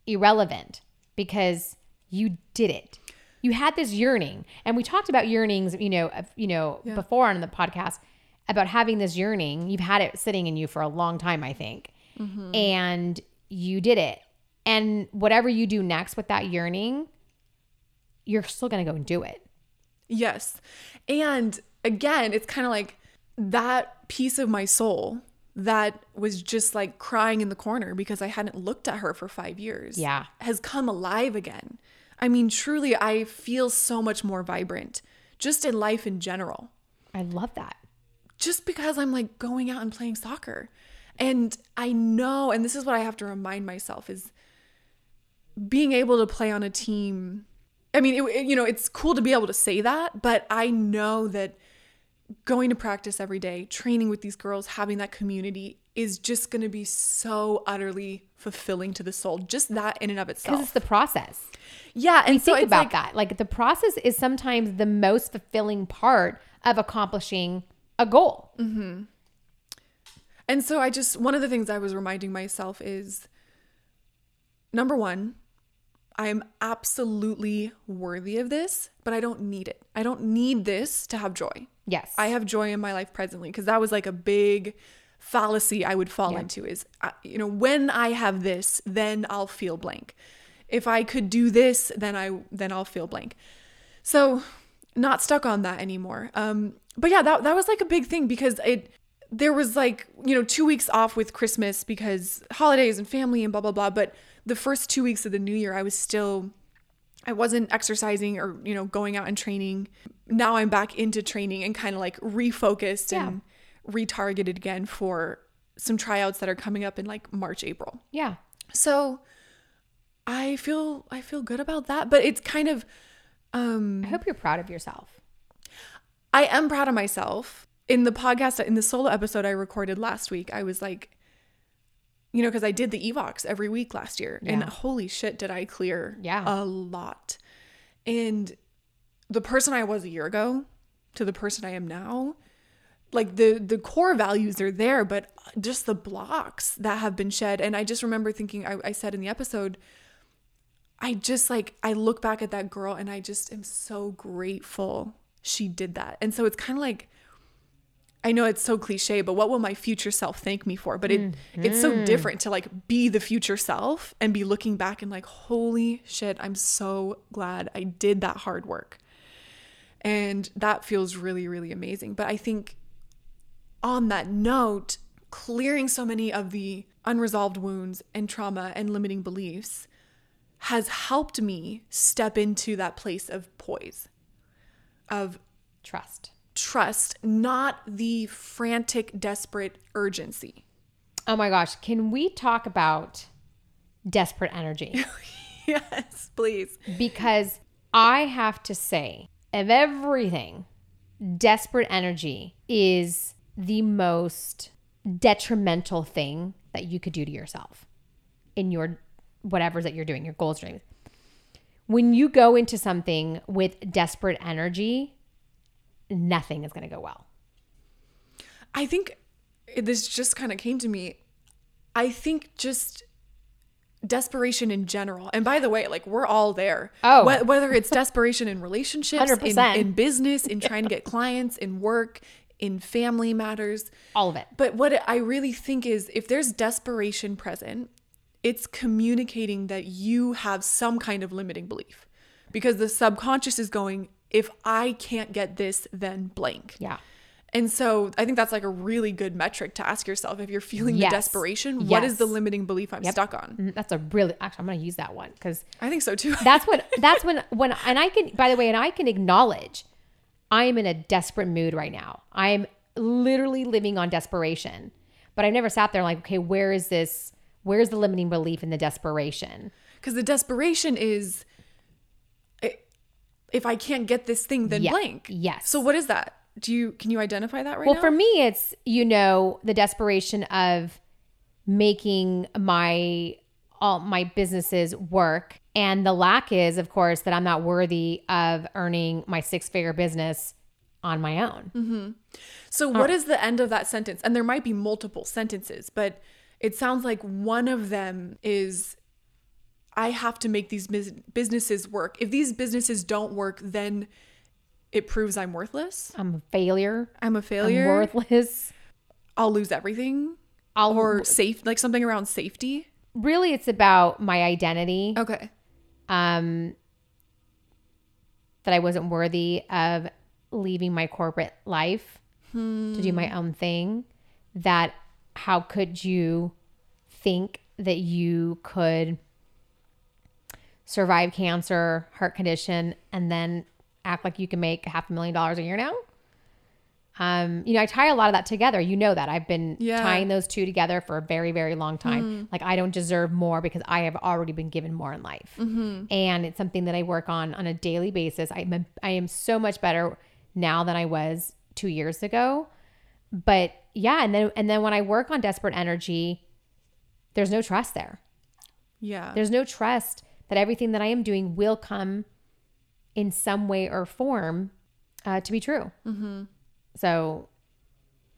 irrelevant 0.05 0.81
because 1.15 1.75
you 2.09 2.37
did 2.53 2.69
it. 2.69 2.99
You 3.41 3.53
had 3.53 3.75
this 3.75 3.91
yearning, 3.93 4.45
and 4.65 4.77
we 4.77 4.83
talked 4.83 5.09
about 5.09 5.27
yearnings, 5.27 5.75
you 5.79 5.89
know, 5.89 6.11
you 6.35 6.47
know, 6.47 6.81
before 6.83 7.27
on 7.27 7.41
the 7.41 7.47
podcast 7.47 7.99
about 8.47 8.67
having 8.67 8.99
this 8.99 9.17
yearning. 9.17 9.67
You've 9.69 9.79
had 9.79 10.01
it 10.01 10.19
sitting 10.19 10.47
in 10.47 10.57
you 10.57 10.67
for 10.67 10.81
a 10.81 10.87
long 10.87 11.17
time, 11.17 11.43
I 11.43 11.53
think, 11.53 11.91
mm-hmm. 12.19 12.53
and 12.53 13.19
you 13.49 13.81
did 13.81 13.97
it. 13.97 14.19
And 14.65 15.07
whatever 15.11 15.49
you 15.49 15.65
do 15.65 15.81
next 15.81 16.17
with 16.17 16.27
that 16.27 16.47
yearning, 16.47 17.07
you're 18.25 18.43
still 18.43 18.69
gonna 18.69 18.85
go 18.85 18.93
and 18.93 19.05
do 19.05 19.23
it. 19.23 19.41
Yes. 20.11 20.59
And 21.07 21.59
again, 21.85 22.33
it's 22.33 22.45
kind 22.45 22.65
of 22.67 22.71
like 22.71 22.97
that 23.37 24.07
piece 24.07 24.37
of 24.37 24.49
my 24.49 24.65
soul 24.65 25.19
that 25.55 26.03
was 26.15 26.41
just 26.41 26.75
like 26.75 26.99
crying 26.99 27.41
in 27.41 27.49
the 27.49 27.55
corner 27.55 27.95
because 27.95 28.21
I 28.21 28.27
hadn't 28.27 28.55
looked 28.55 28.87
at 28.87 28.99
her 28.99 29.13
for 29.13 29.27
five 29.27 29.57
years. 29.59 29.97
Yeah. 29.97 30.25
Has 30.41 30.59
come 30.59 30.87
alive 30.87 31.35
again. 31.35 31.77
I 32.19 32.27
mean, 32.29 32.49
truly, 32.49 32.95
I 32.95 33.23
feel 33.23 33.69
so 33.69 34.01
much 34.01 34.23
more 34.23 34.43
vibrant 34.43 35.01
just 35.39 35.65
in 35.65 35.73
life 35.79 36.05
in 36.05 36.19
general 36.19 36.69
I 37.15 37.23
love 37.23 37.53
that. 37.55 37.75
just 38.37 38.65
because 38.65 38.97
I'm 38.97 39.11
like 39.11 39.39
going 39.39 39.69
out 39.69 39.81
and 39.81 39.91
playing 39.91 40.15
soccer. 40.15 40.69
And 41.19 41.57
I 41.75 41.91
know, 41.91 42.51
and 42.51 42.63
this 42.63 42.75
is 42.75 42.85
what 42.85 42.95
I 42.95 42.99
have 42.99 43.17
to 43.17 43.25
remind 43.25 43.65
myself 43.65 44.09
is 44.09 44.31
being 45.67 45.91
able 45.91 46.17
to 46.19 46.31
play 46.31 46.51
on 46.51 46.63
a 46.63 46.69
team. 46.69 47.45
I 47.93 48.01
mean, 48.01 48.15
it, 48.15 48.35
it- 48.35 48.45
you 48.45 48.55
know, 48.55 48.65
it's 48.65 48.89
cool 48.89 49.15
to 49.15 49.21
be 49.21 49.33
able 49.33 49.47
to 49.47 49.53
say 49.53 49.81
that, 49.81 50.21
but 50.21 50.45
I 50.49 50.69
know 50.69 51.27
that 51.29 51.55
going 52.45 52.69
to 52.69 52.75
practice 52.75 53.19
every 53.19 53.39
day, 53.39 53.65
training 53.65 54.09
with 54.09 54.21
these 54.21 54.35
girls, 54.35 54.67
having 54.67 54.97
that 54.99 55.11
community 55.11 55.77
is 55.95 56.17
just 56.17 56.49
going 56.49 56.61
to 56.61 56.69
be 56.69 56.85
so 56.85 57.63
utterly 57.67 58.23
fulfilling 58.37 58.93
to 58.93 59.03
the 59.03 59.11
soul. 59.11 59.37
Just 59.39 59.75
that 59.75 59.97
in 60.01 60.09
and 60.09 60.19
of 60.19 60.29
itself. 60.29 60.53
Because 60.53 60.63
it's 60.67 60.73
the 60.73 60.79
process. 60.81 61.47
Yeah, 61.93 62.23
and 62.25 62.41
so 62.41 62.55
Think 62.55 62.67
about 62.67 62.83
like, 62.83 62.91
that. 62.91 63.15
Like 63.15 63.37
the 63.37 63.43
process 63.45 63.97
is 63.97 64.15
sometimes 64.15 64.77
the 64.77 64.85
most 64.85 65.33
fulfilling 65.33 65.85
part 65.85 66.41
of 66.63 66.77
accomplishing 66.77 67.63
a 67.99 68.05
goal. 68.05 68.53
Mm-hmm. 68.57 69.03
And 70.47 70.63
so 70.63 70.79
I 70.79 70.89
just, 70.89 71.17
one 71.17 71.35
of 71.35 71.41
the 71.41 71.49
things 71.49 71.69
I 71.69 71.77
was 71.77 71.93
reminding 71.93 72.31
myself 72.31 72.81
is 72.81 73.27
number 74.71 74.95
one, 74.95 75.35
I 76.17 76.27
am 76.27 76.43
absolutely 76.59 77.71
worthy 77.87 78.37
of 78.37 78.49
this, 78.49 78.89
but 79.03 79.13
I 79.13 79.19
don't 79.19 79.41
need 79.41 79.67
it. 79.67 79.81
I 79.95 80.03
don't 80.03 80.21
need 80.23 80.65
this 80.65 81.07
to 81.07 81.17
have 81.17 81.33
joy. 81.33 81.67
Yes. 81.87 82.13
I 82.17 82.27
have 82.27 82.45
joy 82.45 82.71
in 82.71 82.79
my 82.79 82.93
life 82.93 83.11
presently 83.13 83.49
because 83.49 83.65
that 83.65 83.79
was 83.79 83.91
like 83.91 84.05
a 84.05 84.11
big 84.11 84.73
fallacy 85.19 85.85
I 85.85 85.95
would 85.95 86.09
fall 86.11 86.33
Yeah. 86.33 86.39
into 86.41 86.65
is, 86.65 86.85
uh, 87.01 87.11
you 87.23 87.37
know, 87.37 87.47
when 87.47 87.89
I 87.89 88.09
have 88.09 88.43
this, 88.43 88.81
then 88.85 89.25
I'll 89.29 89.47
feel 89.47 89.77
blank. 89.77 90.15
If 90.67 90.87
I 90.87 91.03
could 91.03 91.29
do 91.29 91.49
this, 91.49 91.91
then 91.97 92.15
I 92.15 92.31
then 92.51 92.71
I'll 92.71 92.85
feel 92.85 93.07
blank. 93.07 93.35
So, 94.03 94.41
not 94.95 95.21
stuck 95.21 95.45
on 95.45 95.61
that 95.63 95.79
anymore. 95.79 96.31
Um, 96.33 96.73
but 96.97 97.09
yeah, 97.11 97.21
that 97.21 97.43
that 97.43 97.55
was 97.55 97.67
like 97.67 97.81
a 97.81 97.85
big 97.85 98.05
thing 98.05 98.27
because 98.27 98.59
it 98.65 98.91
there 99.31 99.53
was 99.53 99.75
like 99.75 100.07
you 100.25 100.33
know 100.35 100.43
two 100.43 100.65
weeks 100.65 100.89
off 100.89 101.15
with 101.15 101.33
Christmas 101.33 101.83
because 101.83 102.41
holidays 102.53 102.97
and 102.97 103.07
family 103.07 103.43
and 103.43 103.51
blah 103.51 103.61
blah 103.61 103.71
blah. 103.71 103.89
But 103.89 104.13
the 104.45 104.55
first 104.55 104.89
two 104.89 105.03
weeks 105.03 105.25
of 105.25 105.31
the 105.31 105.39
new 105.39 105.55
year, 105.55 105.73
I 105.73 105.83
was 105.83 105.97
still 105.97 106.51
I 107.25 107.33
wasn't 107.33 107.71
exercising 107.71 108.39
or 108.39 108.55
you 108.63 108.73
know 108.73 108.85
going 108.85 109.15
out 109.15 109.27
and 109.27 109.37
training. 109.37 109.87
Now 110.27 110.55
I'm 110.55 110.69
back 110.69 110.97
into 110.97 111.21
training 111.21 111.63
and 111.63 111.75
kind 111.75 111.93
of 111.95 111.99
like 111.99 112.19
refocused 112.19 113.13
and 113.15 113.41
retargeted 113.87 114.57
again 114.57 114.85
for 114.85 115.39
some 115.77 115.97
tryouts 115.97 116.39
that 116.39 116.49
are 116.49 116.55
coming 116.55 116.83
up 116.83 116.99
in 116.99 117.05
like 117.05 117.31
March 117.33 117.63
April. 117.63 118.01
yeah. 118.11 118.35
So 118.73 119.19
I 120.25 120.55
feel 120.55 121.05
I 121.11 121.21
feel 121.21 121.41
good 121.41 121.59
about 121.59 121.87
that, 121.87 122.09
but 122.09 122.23
it's 122.23 122.39
kind 122.39 122.67
of 122.67 122.85
um 123.53 124.03
I 124.05 124.07
hope 124.07 124.25
you're 124.25 124.33
proud 124.35 124.59
of 124.59 124.69
yourself. 124.69 125.19
I 126.33 126.45
am 126.45 126.69
proud 126.69 126.87
of 126.87 126.93
myself. 126.93 127.67
In 127.87 128.03
the 128.03 128.11
podcast 128.11 128.63
in 128.63 128.75
the 128.75 128.81
solo 128.81 129.09
episode 129.09 129.45
I 129.45 129.49
recorded 129.49 129.99
last 129.99 130.31
week, 130.31 130.53
I 130.53 130.63
was 130.63 130.81
like 130.81 131.11
you 132.31 132.41
know, 132.41 132.49
because 132.49 132.63
I 132.63 132.71
did 132.71 132.91
the 132.91 133.11
Evox 133.11 133.45
every 133.45 133.67
week 133.69 133.93
last 133.93 134.19
year. 134.19 134.39
And 134.45 134.63
holy 134.63 135.07
shit, 135.07 135.37
did 135.37 135.51
I 135.51 135.65
clear 135.65 136.17
Yeah. 136.21 136.43
a 136.47 136.63
lot. 136.63 137.37
And 138.05 138.55
the 139.29 139.41
person 139.41 139.73
I 139.73 139.83
was 139.83 140.03
a 140.03 140.09
year 140.09 140.25
ago 140.25 140.65
to 141.15 141.25
the 141.25 141.33
person 141.33 141.65
I 141.65 141.71
am 141.71 141.87
now, 141.87 142.35
like 143.11 143.35
the 143.35 143.59
the 143.59 143.77
core 143.77 144.15
values 144.15 144.61
are 144.61 144.71
there, 144.71 145.03
but 145.03 145.29
just 145.59 145.85
the 145.85 145.93
blocks 145.95 146.75
that 146.75 146.99
have 146.99 147.15
been 147.17 147.29
shed. 147.29 147.59
And 147.59 147.75
I 147.75 147.83
just 147.83 148.01
remember 148.03 148.31
thinking, 148.31 148.65
I, 148.65 148.77
I 148.85 148.91
said 148.93 149.13
in 149.13 149.19
the 149.21 149.27
episode, 149.27 149.77
I 150.99 151.15
just 151.15 151.49
like 151.49 151.75
I 151.83 151.93
look 151.93 152.21
back 152.21 152.41
at 152.41 152.51
that 152.51 152.69
girl 152.69 152.93
and 152.95 153.09
I 153.09 153.19
just 153.19 153.51
am 153.51 153.63
so 153.63 154.11
grateful 154.11 155.15
she 155.41 155.67
did 155.67 155.95
that. 155.95 156.17
And 156.21 156.33
so 156.33 156.45
it's 156.45 156.55
kind 156.55 156.77
of 156.77 156.81
like 156.81 157.09
I 158.23 158.31
know 158.31 158.45
it's 158.45 158.61
so 158.61 158.77
cliche, 158.77 159.21
but 159.21 159.33
what 159.33 159.49
will 159.49 159.59
my 159.59 159.73
future 159.73 160.11
self 160.11 160.39
thank 160.39 160.67
me 160.67 160.75
for? 160.75 160.97
But 160.97 161.11
it 161.11 161.21
mm-hmm. 161.21 161.63
it's 161.63 161.81
so 161.81 162.05
different 162.05 162.41
to 162.41 162.49
like 162.49 162.87
be 162.87 163.09
the 163.09 163.19
future 163.19 163.57
self 163.57 164.13
and 164.19 164.33
be 164.33 164.43
looking 164.43 164.77
back 164.77 165.01
and 165.01 165.09
like, 165.09 165.25
holy 165.25 166.03
shit, 166.05 166.37
I'm 166.39 166.55
so 166.55 167.19
glad 167.31 167.69
I 167.73 167.83
did 167.83 168.21
that 168.21 168.37
hard 168.37 168.65
work. 168.65 168.99
And 170.01 170.49
that 170.55 170.85
feels 170.85 171.15
really, 171.15 171.47
really 171.47 171.71
amazing. 171.71 172.13
But 172.13 172.27
I 172.27 172.37
think 172.37 172.75
on 173.83 174.09
that 174.09 174.27
note, 174.27 174.97
clearing 175.31 175.87
so 175.87 176.05
many 176.05 176.31
of 176.31 176.51
the 176.51 176.85
unresolved 177.05 177.57
wounds 177.57 178.03
and 178.13 178.29
trauma 178.29 178.71
and 178.75 178.91
limiting 178.91 179.21
beliefs 179.21 179.87
has 180.65 180.87
helped 180.87 181.41
me 181.41 181.81
step 181.89 182.37
into 182.37 182.75
that 182.75 182.95
place 182.95 183.29
of 183.29 183.55
poise, 183.57 184.09
of 185.09 185.39
Trust. 185.83 186.30
Trust, 186.55 187.17
not 187.23 187.79
the 187.87 188.25
frantic, 188.27 189.11
desperate 189.19 189.77
urgency. 189.95 190.65
Oh 191.27 191.35
my 191.35 191.49
gosh. 191.49 191.75
Can 191.77 192.11
we 192.11 192.29
talk 192.29 192.65
about 192.65 193.27
desperate 194.07 194.51
energy? 194.53 195.05
yes, 195.67 196.31
please. 196.35 196.77
because 196.97 197.59
I 197.93 198.21
have 198.21 198.63
to 198.63 198.75
say, 198.75 199.29
of 199.53 199.69
everything, 199.69 200.65
desperate 201.37 201.87
energy 201.89 202.55
is 202.67 203.35
the 203.57 203.81
most 203.81 204.71
detrimental 205.17 206.03
thing 206.03 206.53
that 206.73 206.85
you 206.85 206.99
could 206.99 207.13
do 207.13 207.25
to 207.25 207.31
yourself 207.31 207.85
in 208.55 208.71
your 208.71 208.99
whatever 209.41 209.81
that 209.81 209.93
you're 209.93 210.05
doing, 210.05 210.23
your 210.23 210.35
goals, 210.35 210.59
dreams. 210.59 210.81
When 211.87 212.13
you 212.13 212.29
go 212.29 212.55
into 212.55 212.77
something 212.77 213.41
with 213.47 213.91
desperate 213.91 214.37
energy, 214.45 215.15
nothing 216.11 216.63
is 216.63 216.71
going 216.71 216.87
to 216.87 216.93
go 216.93 216.99
well. 216.99 217.25
I 218.73 218.85
think 218.85 219.17
this 219.75 220.07
just 220.07 220.35
kind 220.35 220.51
of 220.51 220.57
came 220.57 220.79
to 220.79 220.87
me. 220.87 221.17
I 221.95 222.09
think 222.09 222.51
just 222.57 223.03
desperation 224.05 224.71
in 224.71 224.85
general. 224.85 225.29
And 225.33 225.45
by 225.45 225.59
the 225.59 225.69
way, 225.69 225.87
like 225.87 226.07
we're 226.07 226.25
all 226.25 226.53
there. 226.53 226.91
Oh. 227.03 227.23
Wh- 227.23 227.45
whether 227.47 227.71
it's 227.71 227.89
desperation 227.89 228.47
in 228.47 228.61
relationships, 228.61 229.29
in, 229.31 229.37
100%. 229.37 229.75
in 229.75 229.91
business, 229.91 230.45
in 230.45 230.59
trying 230.59 230.83
to 230.83 230.89
get 230.89 231.03
clients, 231.03 231.57
in 231.57 231.79
work, 231.79 232.21
in 232.59 232.79
family 232.79 233.33
matters. 233.33 233.91
All 234.15 234.29
of 234.29 234.35
it. 234.35 234.47
But 234.57 234.75
what 234.75 235.03
I 235.07 235.17
really 235.17 235.51
think 235.51 235.85
is 235.85 236.09
if 236.13 236.27
there's 236.27 236.51
desperation 236.51 237.35
present, 237.35 237.89
it's 238.43 238.65
communicating 238.65 239.67
that 239.67 239.85
you 239.85 240.33
have 240.33 240.63
some 240.63 240.97
kind 240.97 241.21
of 241.23 241.31
limiting 241.31 241.67
belief 241.67 242.07
because 242.51 242.77
the 242.77 242.89
subconscious 242.89 243.59
is 243.59 243.69
going, 243.69 244.09
if 244.31 244.49
I 244.65 244.93
can't 244.93 245.31
get 245.31 245.57
this, 245.57 245.87
then 245.93 246.31
blank. 246.33 246.75
Yeah. 246.79 246.97
And 247.53 247.69
so 247.69 248.11
I 248.17 248.23
think 248.23 248.37
that's 248.37 248.53
like 248.53 248.63
a 248.63 248.69
really 248.69 249.11
good 249.11 249.35
metric 249.35 249.73
to 249.75 249.85
ask 249.87 250.07
yourself 250.07 250.39
if 250.39 250.49
you're 250.49 250.61
feeling 250.61 250.95
Yes. 250.95 251.11
the 251.11 251.15
desperation, 251.17 251.87
what 251.87 252.01
is 252.03 252.17
the 252.17 252.25
limiting 252.25 252.65
belief 252.65 252.93
I'm 252.93 253.03
stuck 253.03 253.33
on? 253.33 253.57
Mm, 253.59 253.73
That's 253.75 253.91
a 253.91 253.97
really 253.97 254.33
actually 254.39 254.61
I'm 254.63 254.65
going 254.67 254.79
to 254.79 254.85
use 254.85 254.95
that 254.95 255.13
one 255.13 255.31
cuz 255.41 255.65
I 255.81 255.89
think 255.89 256.01
so 256.01 256.15
too. 256.15 256.33
that's 256.45 256.65
what 256.65 256.87
that's 256.99 257.25
when 257.25 257.43
when 257.49 257.75
and 257.85 257.99
I 257.99 258.07
can 258.07 258.29
by 258.29 258.49
the 258.49 258.55
way 258.55 258.69
and 258.69 258.77
I 258.77 258.89
can 258.89 259.05
acknowledge 259.07 259.83
I 260.49 260.63
am 260.65 260.77
in 260.77 260.85
a 260.85 260.93
desperate 260.93 261.47
mood 261.49 261.73
right 261.73 261.91
now. 261.91 262.23
I'm 262.31 262.67
literally 262.95 263.65
living 263.65 263.97
on 263.97 264.09
desperation. 264.09 264.91
But 265.35 265.45
I've 265.45 265.53
never 265.53 265.69
sat 265.69 265.93
there 265.93 266.03
like, 266.03 266.19
okay, 266.19 266.37
where 266.37 266.71
is 266.71 266.87
this 266.87 267.33
where's 267.63 267.89
the 267.89 267.95
limiting 267.97 268.29
belief 268.29 268.63
in 268.63 268.69
the 268.69 268.77
desperation? 268.77 269.71
Because 269.95 270.13
the 270.13 270.23
desperation 270.23 270.95
is 270.97 271.43
if 273.51 273.65
I 273.65 273.75
can't 273.75 274.07
get 274.07 274.25
this 274.25 274.45
thing, 274.45 274.69
then 274.69 274.83
Yeah. 274.83 274.91
blank. 274.91 275.27
Yes. 275.29 275.69
So 275.69 275.79
what 275.79 275.95
is 275.95 276.07
that? 276.07 276.35
Do 276.59 276.73
you 276.73 276.91
can 276.93 277.11
you 277.11 277.19
identify 277.19 277.63
that 277.63 277.77
right 277.77 277.85
now? 277.85 277.91
Well, 277.91 277.95
now? 277.95 278.01
for 278.01 278.11
me, 278.11 278.41
it's, 278.41 278.73
you 278.85 279.05
know, 279.05 279.59
the 279.63 279.73
desperation 279.73 280.43
of 280.45 280.99
making 281.65 282.47
my 282.57 283.37
all 283.79 283.99
my 283.99 284.23
businesses 284.23 284.95
work. 284.95 285.59
And 285.75 286.05
the 286.05 286.13
lack 286.13 286.51
is, 286.51 286.77
of 286.77 286.89
course, 286.89 287.21
that 287.21 287.33
I'm 287.33 287.43
not 287.43 287.63
worthy 287.63 288.21
of 288.29 288.67
earning 288.75 289.23
my 289.25 289.39
six 289.39 289.69
figure 289.69 289.93
business 289.93 290.53
on 291.03 291.19
my 291.19 291.41
own. 291.41 291.71
Mm-hmm. 291.73 292.09
So 292.69 292.87
what 292.87 293.09
is 293.09 293.25
the 293.25 293.43
end 293.43 293.59
of 293.59 293.69
that 293.69 293.87
sentence? 293.87 294.21
And 294.23 294.35
there 294.35 294.43
might 294.43 294.63
be 294.63 294.73
multiple 294.73 295.25
sentences, 295.25 295.89
but 295.89 296.21
it 296.59 296.75
sounds 296.75 297.03
like 297.03 297.21
one 297.23 297.67
of 297.67 297.89
them 297.89 298.37
is 298.43 298.95
I 300.01 300.09
have 300.09 300.39
to 300.39 300.49
make 300.49 300.69
these 300.69 300.87
businesses 300.87 301.87
work. 301.87 302.17
If 302.19 302.31
these 302.31 302.53
businesses 302.53 303.03
don't 303.03 303.33
work, 303.33 303.59
then 303.63 304.07
it 304.91 305.07
proves 305.07 305.37
I'm 305.37 305.53
worthless. 305.53 306.11
I'm 306.15 306.35
a 306.35 306.41
failure. 306.51 307.09
I'm 307.21 307.35
a 307.35 307.39
I'm 307.39 307.43
failure. 307.43 307.87
worthless. 307.87 308.73
I'll 309.37 309.51
lose 309.51 309.71
everything. 309.71 310.35
I'll, 310.75 310.93
Or 310.97 311.23
safe, 311.23 311.65
like 311.65 311.77
something 311.79 312.03
around 312.03 312.25
safety. 312.27 312.87
really, 313.13 313.53
it's 313.53 313.67
about 313.67 314.19
my 314.21 314.41
identity. 314.43 315.13
Okay. 315.17 315.49
um, 316.09 316.75
that 318.63 318.73
I 318.73 318.79
wasn't 318.79 319.05
worthy 319.09 319.63
of 319.69 320.07
leaving 320.51 320.93
my 320.93 321.07
corporate 321.07 321.53
life 321.65 322.19
to 322.53 323.01
do 323.01 323.13
my 323.13 323.31
own 323.31 323.53
thing. 323.53 324.03
That 324.55 324.93
how 325.35 325.61
could 325.61 326.03
you 326.03 326.51
think 327.09 327.61
that 327.77 327.97
you 327.97 328.59
could 328.63 329.17
survive 330.91 331.31
cancer, 331.31 332.07
heart 332.13 332.35
condition, 332.35 332.95
and 333.13 333.31
then 333.31 333.65
act 334.03 334.25
like 334.25 334.39
you 334.39 334.47
can 334.47 334.59
make 334.59 334.85
half 334.85 335.09
a 335.09 335.13
million 335.13 335.33
dollars 335.33 335.57
a 335.57 335.61
year 335.63 335.77
now? 335.77 335.93
Um, 337.19 337.63
you 337.65 337.73
know, 337.73 337.81
I 337.81 337.85
tie 337.85 338.07
a 338.07 338.15
lot 338.15 338.29
of 338.29 338.33
that 338.33 338.45
together. 338.45 338.79
You 338.79 338.95
know 338.97 339.13
that 339.13 339.29
I've 339.29 339.47
been 339.47 339.77
Yeah. 339.79 340.01
tying 340.01 340.27
those 340.27 340.47
two 340.47 340.65
together 340.65 341.01
for 341.01 341.17
a 341.17 341.21
very, 341.21 341.51
very 341.51 341.75
long 341.75 341.97
time. 341.97 342.47
Like 342.51 342.61
I 342.61 342.75
don't 342.75 342.91
deserve 342.93 343.31
more 343.31 343.61
because 343.61 343.81
I 343.85 344.01
have 344.01 344.15
already 344.15 344.53
been 344.53 344.69
given 344.69 344.93
more 344.93 345.13
in 345.13 345.21
life, 345.21 345.53
and 345.59 346.45
it's 346.45 346.57
something 346.57 346.85
that 346.85 346.95
I 346.95 347.03
work 347.03 347.29
on 347.29 347.53
on 347.53 347.67
a 347.67 347.73
daily 347.73 348.11
basis. 348.11 348.49
I'm 348.51 348.73
a, 348.73 348.85
I 349.03 349.09
am 349.11 349.27
so 349.27 349.59
much 349.59 349.81
better 349.81 350.17
now 350.55 350.83
than 350.83 350.95
I 350.95 351.05
was 351.05 351.53
two 351.75 351.89
years 351.89 352.23
ago. 352.23 352.67
But 353.31 353.71
yeah, 353.93 354.23
and 354.23 354.33
then 354.33 354.51
and 354.55 354.69
then 354.69 354.81
when 354.81 354.93
I 354.93 355.01
work 355.01 355.29
on 355.31 355.41
desperate 355.41 355.75
energy, 355.75 356.43
there's 357.33 357.51
no 357.51 357.61
trust 357.61 357.93
there. 357.93 358.19
Yeah. 358.99 359.33
There's 359.35 359.51
no 359.51 359.63
trust 359.65 360.23
that 360.51 360.57
everything 360.57 360.91
that 360.91 361.01
I 361.01 361.05
am 361.05 361.23
doing 361.23 361.55
will 361.55 361.77
come 361.77 362.25
in 363.15 363.31
some 363.31 363.69
way 363.69 363.89
or 363.89 364.05
form 364.05 364.71
uh, 365.25 365.39
to 365.39 365.49
be 365.49 365.61
true. 365.61 365.91
Mm-hmm. 366.05 366.43
So, 366.97 367.47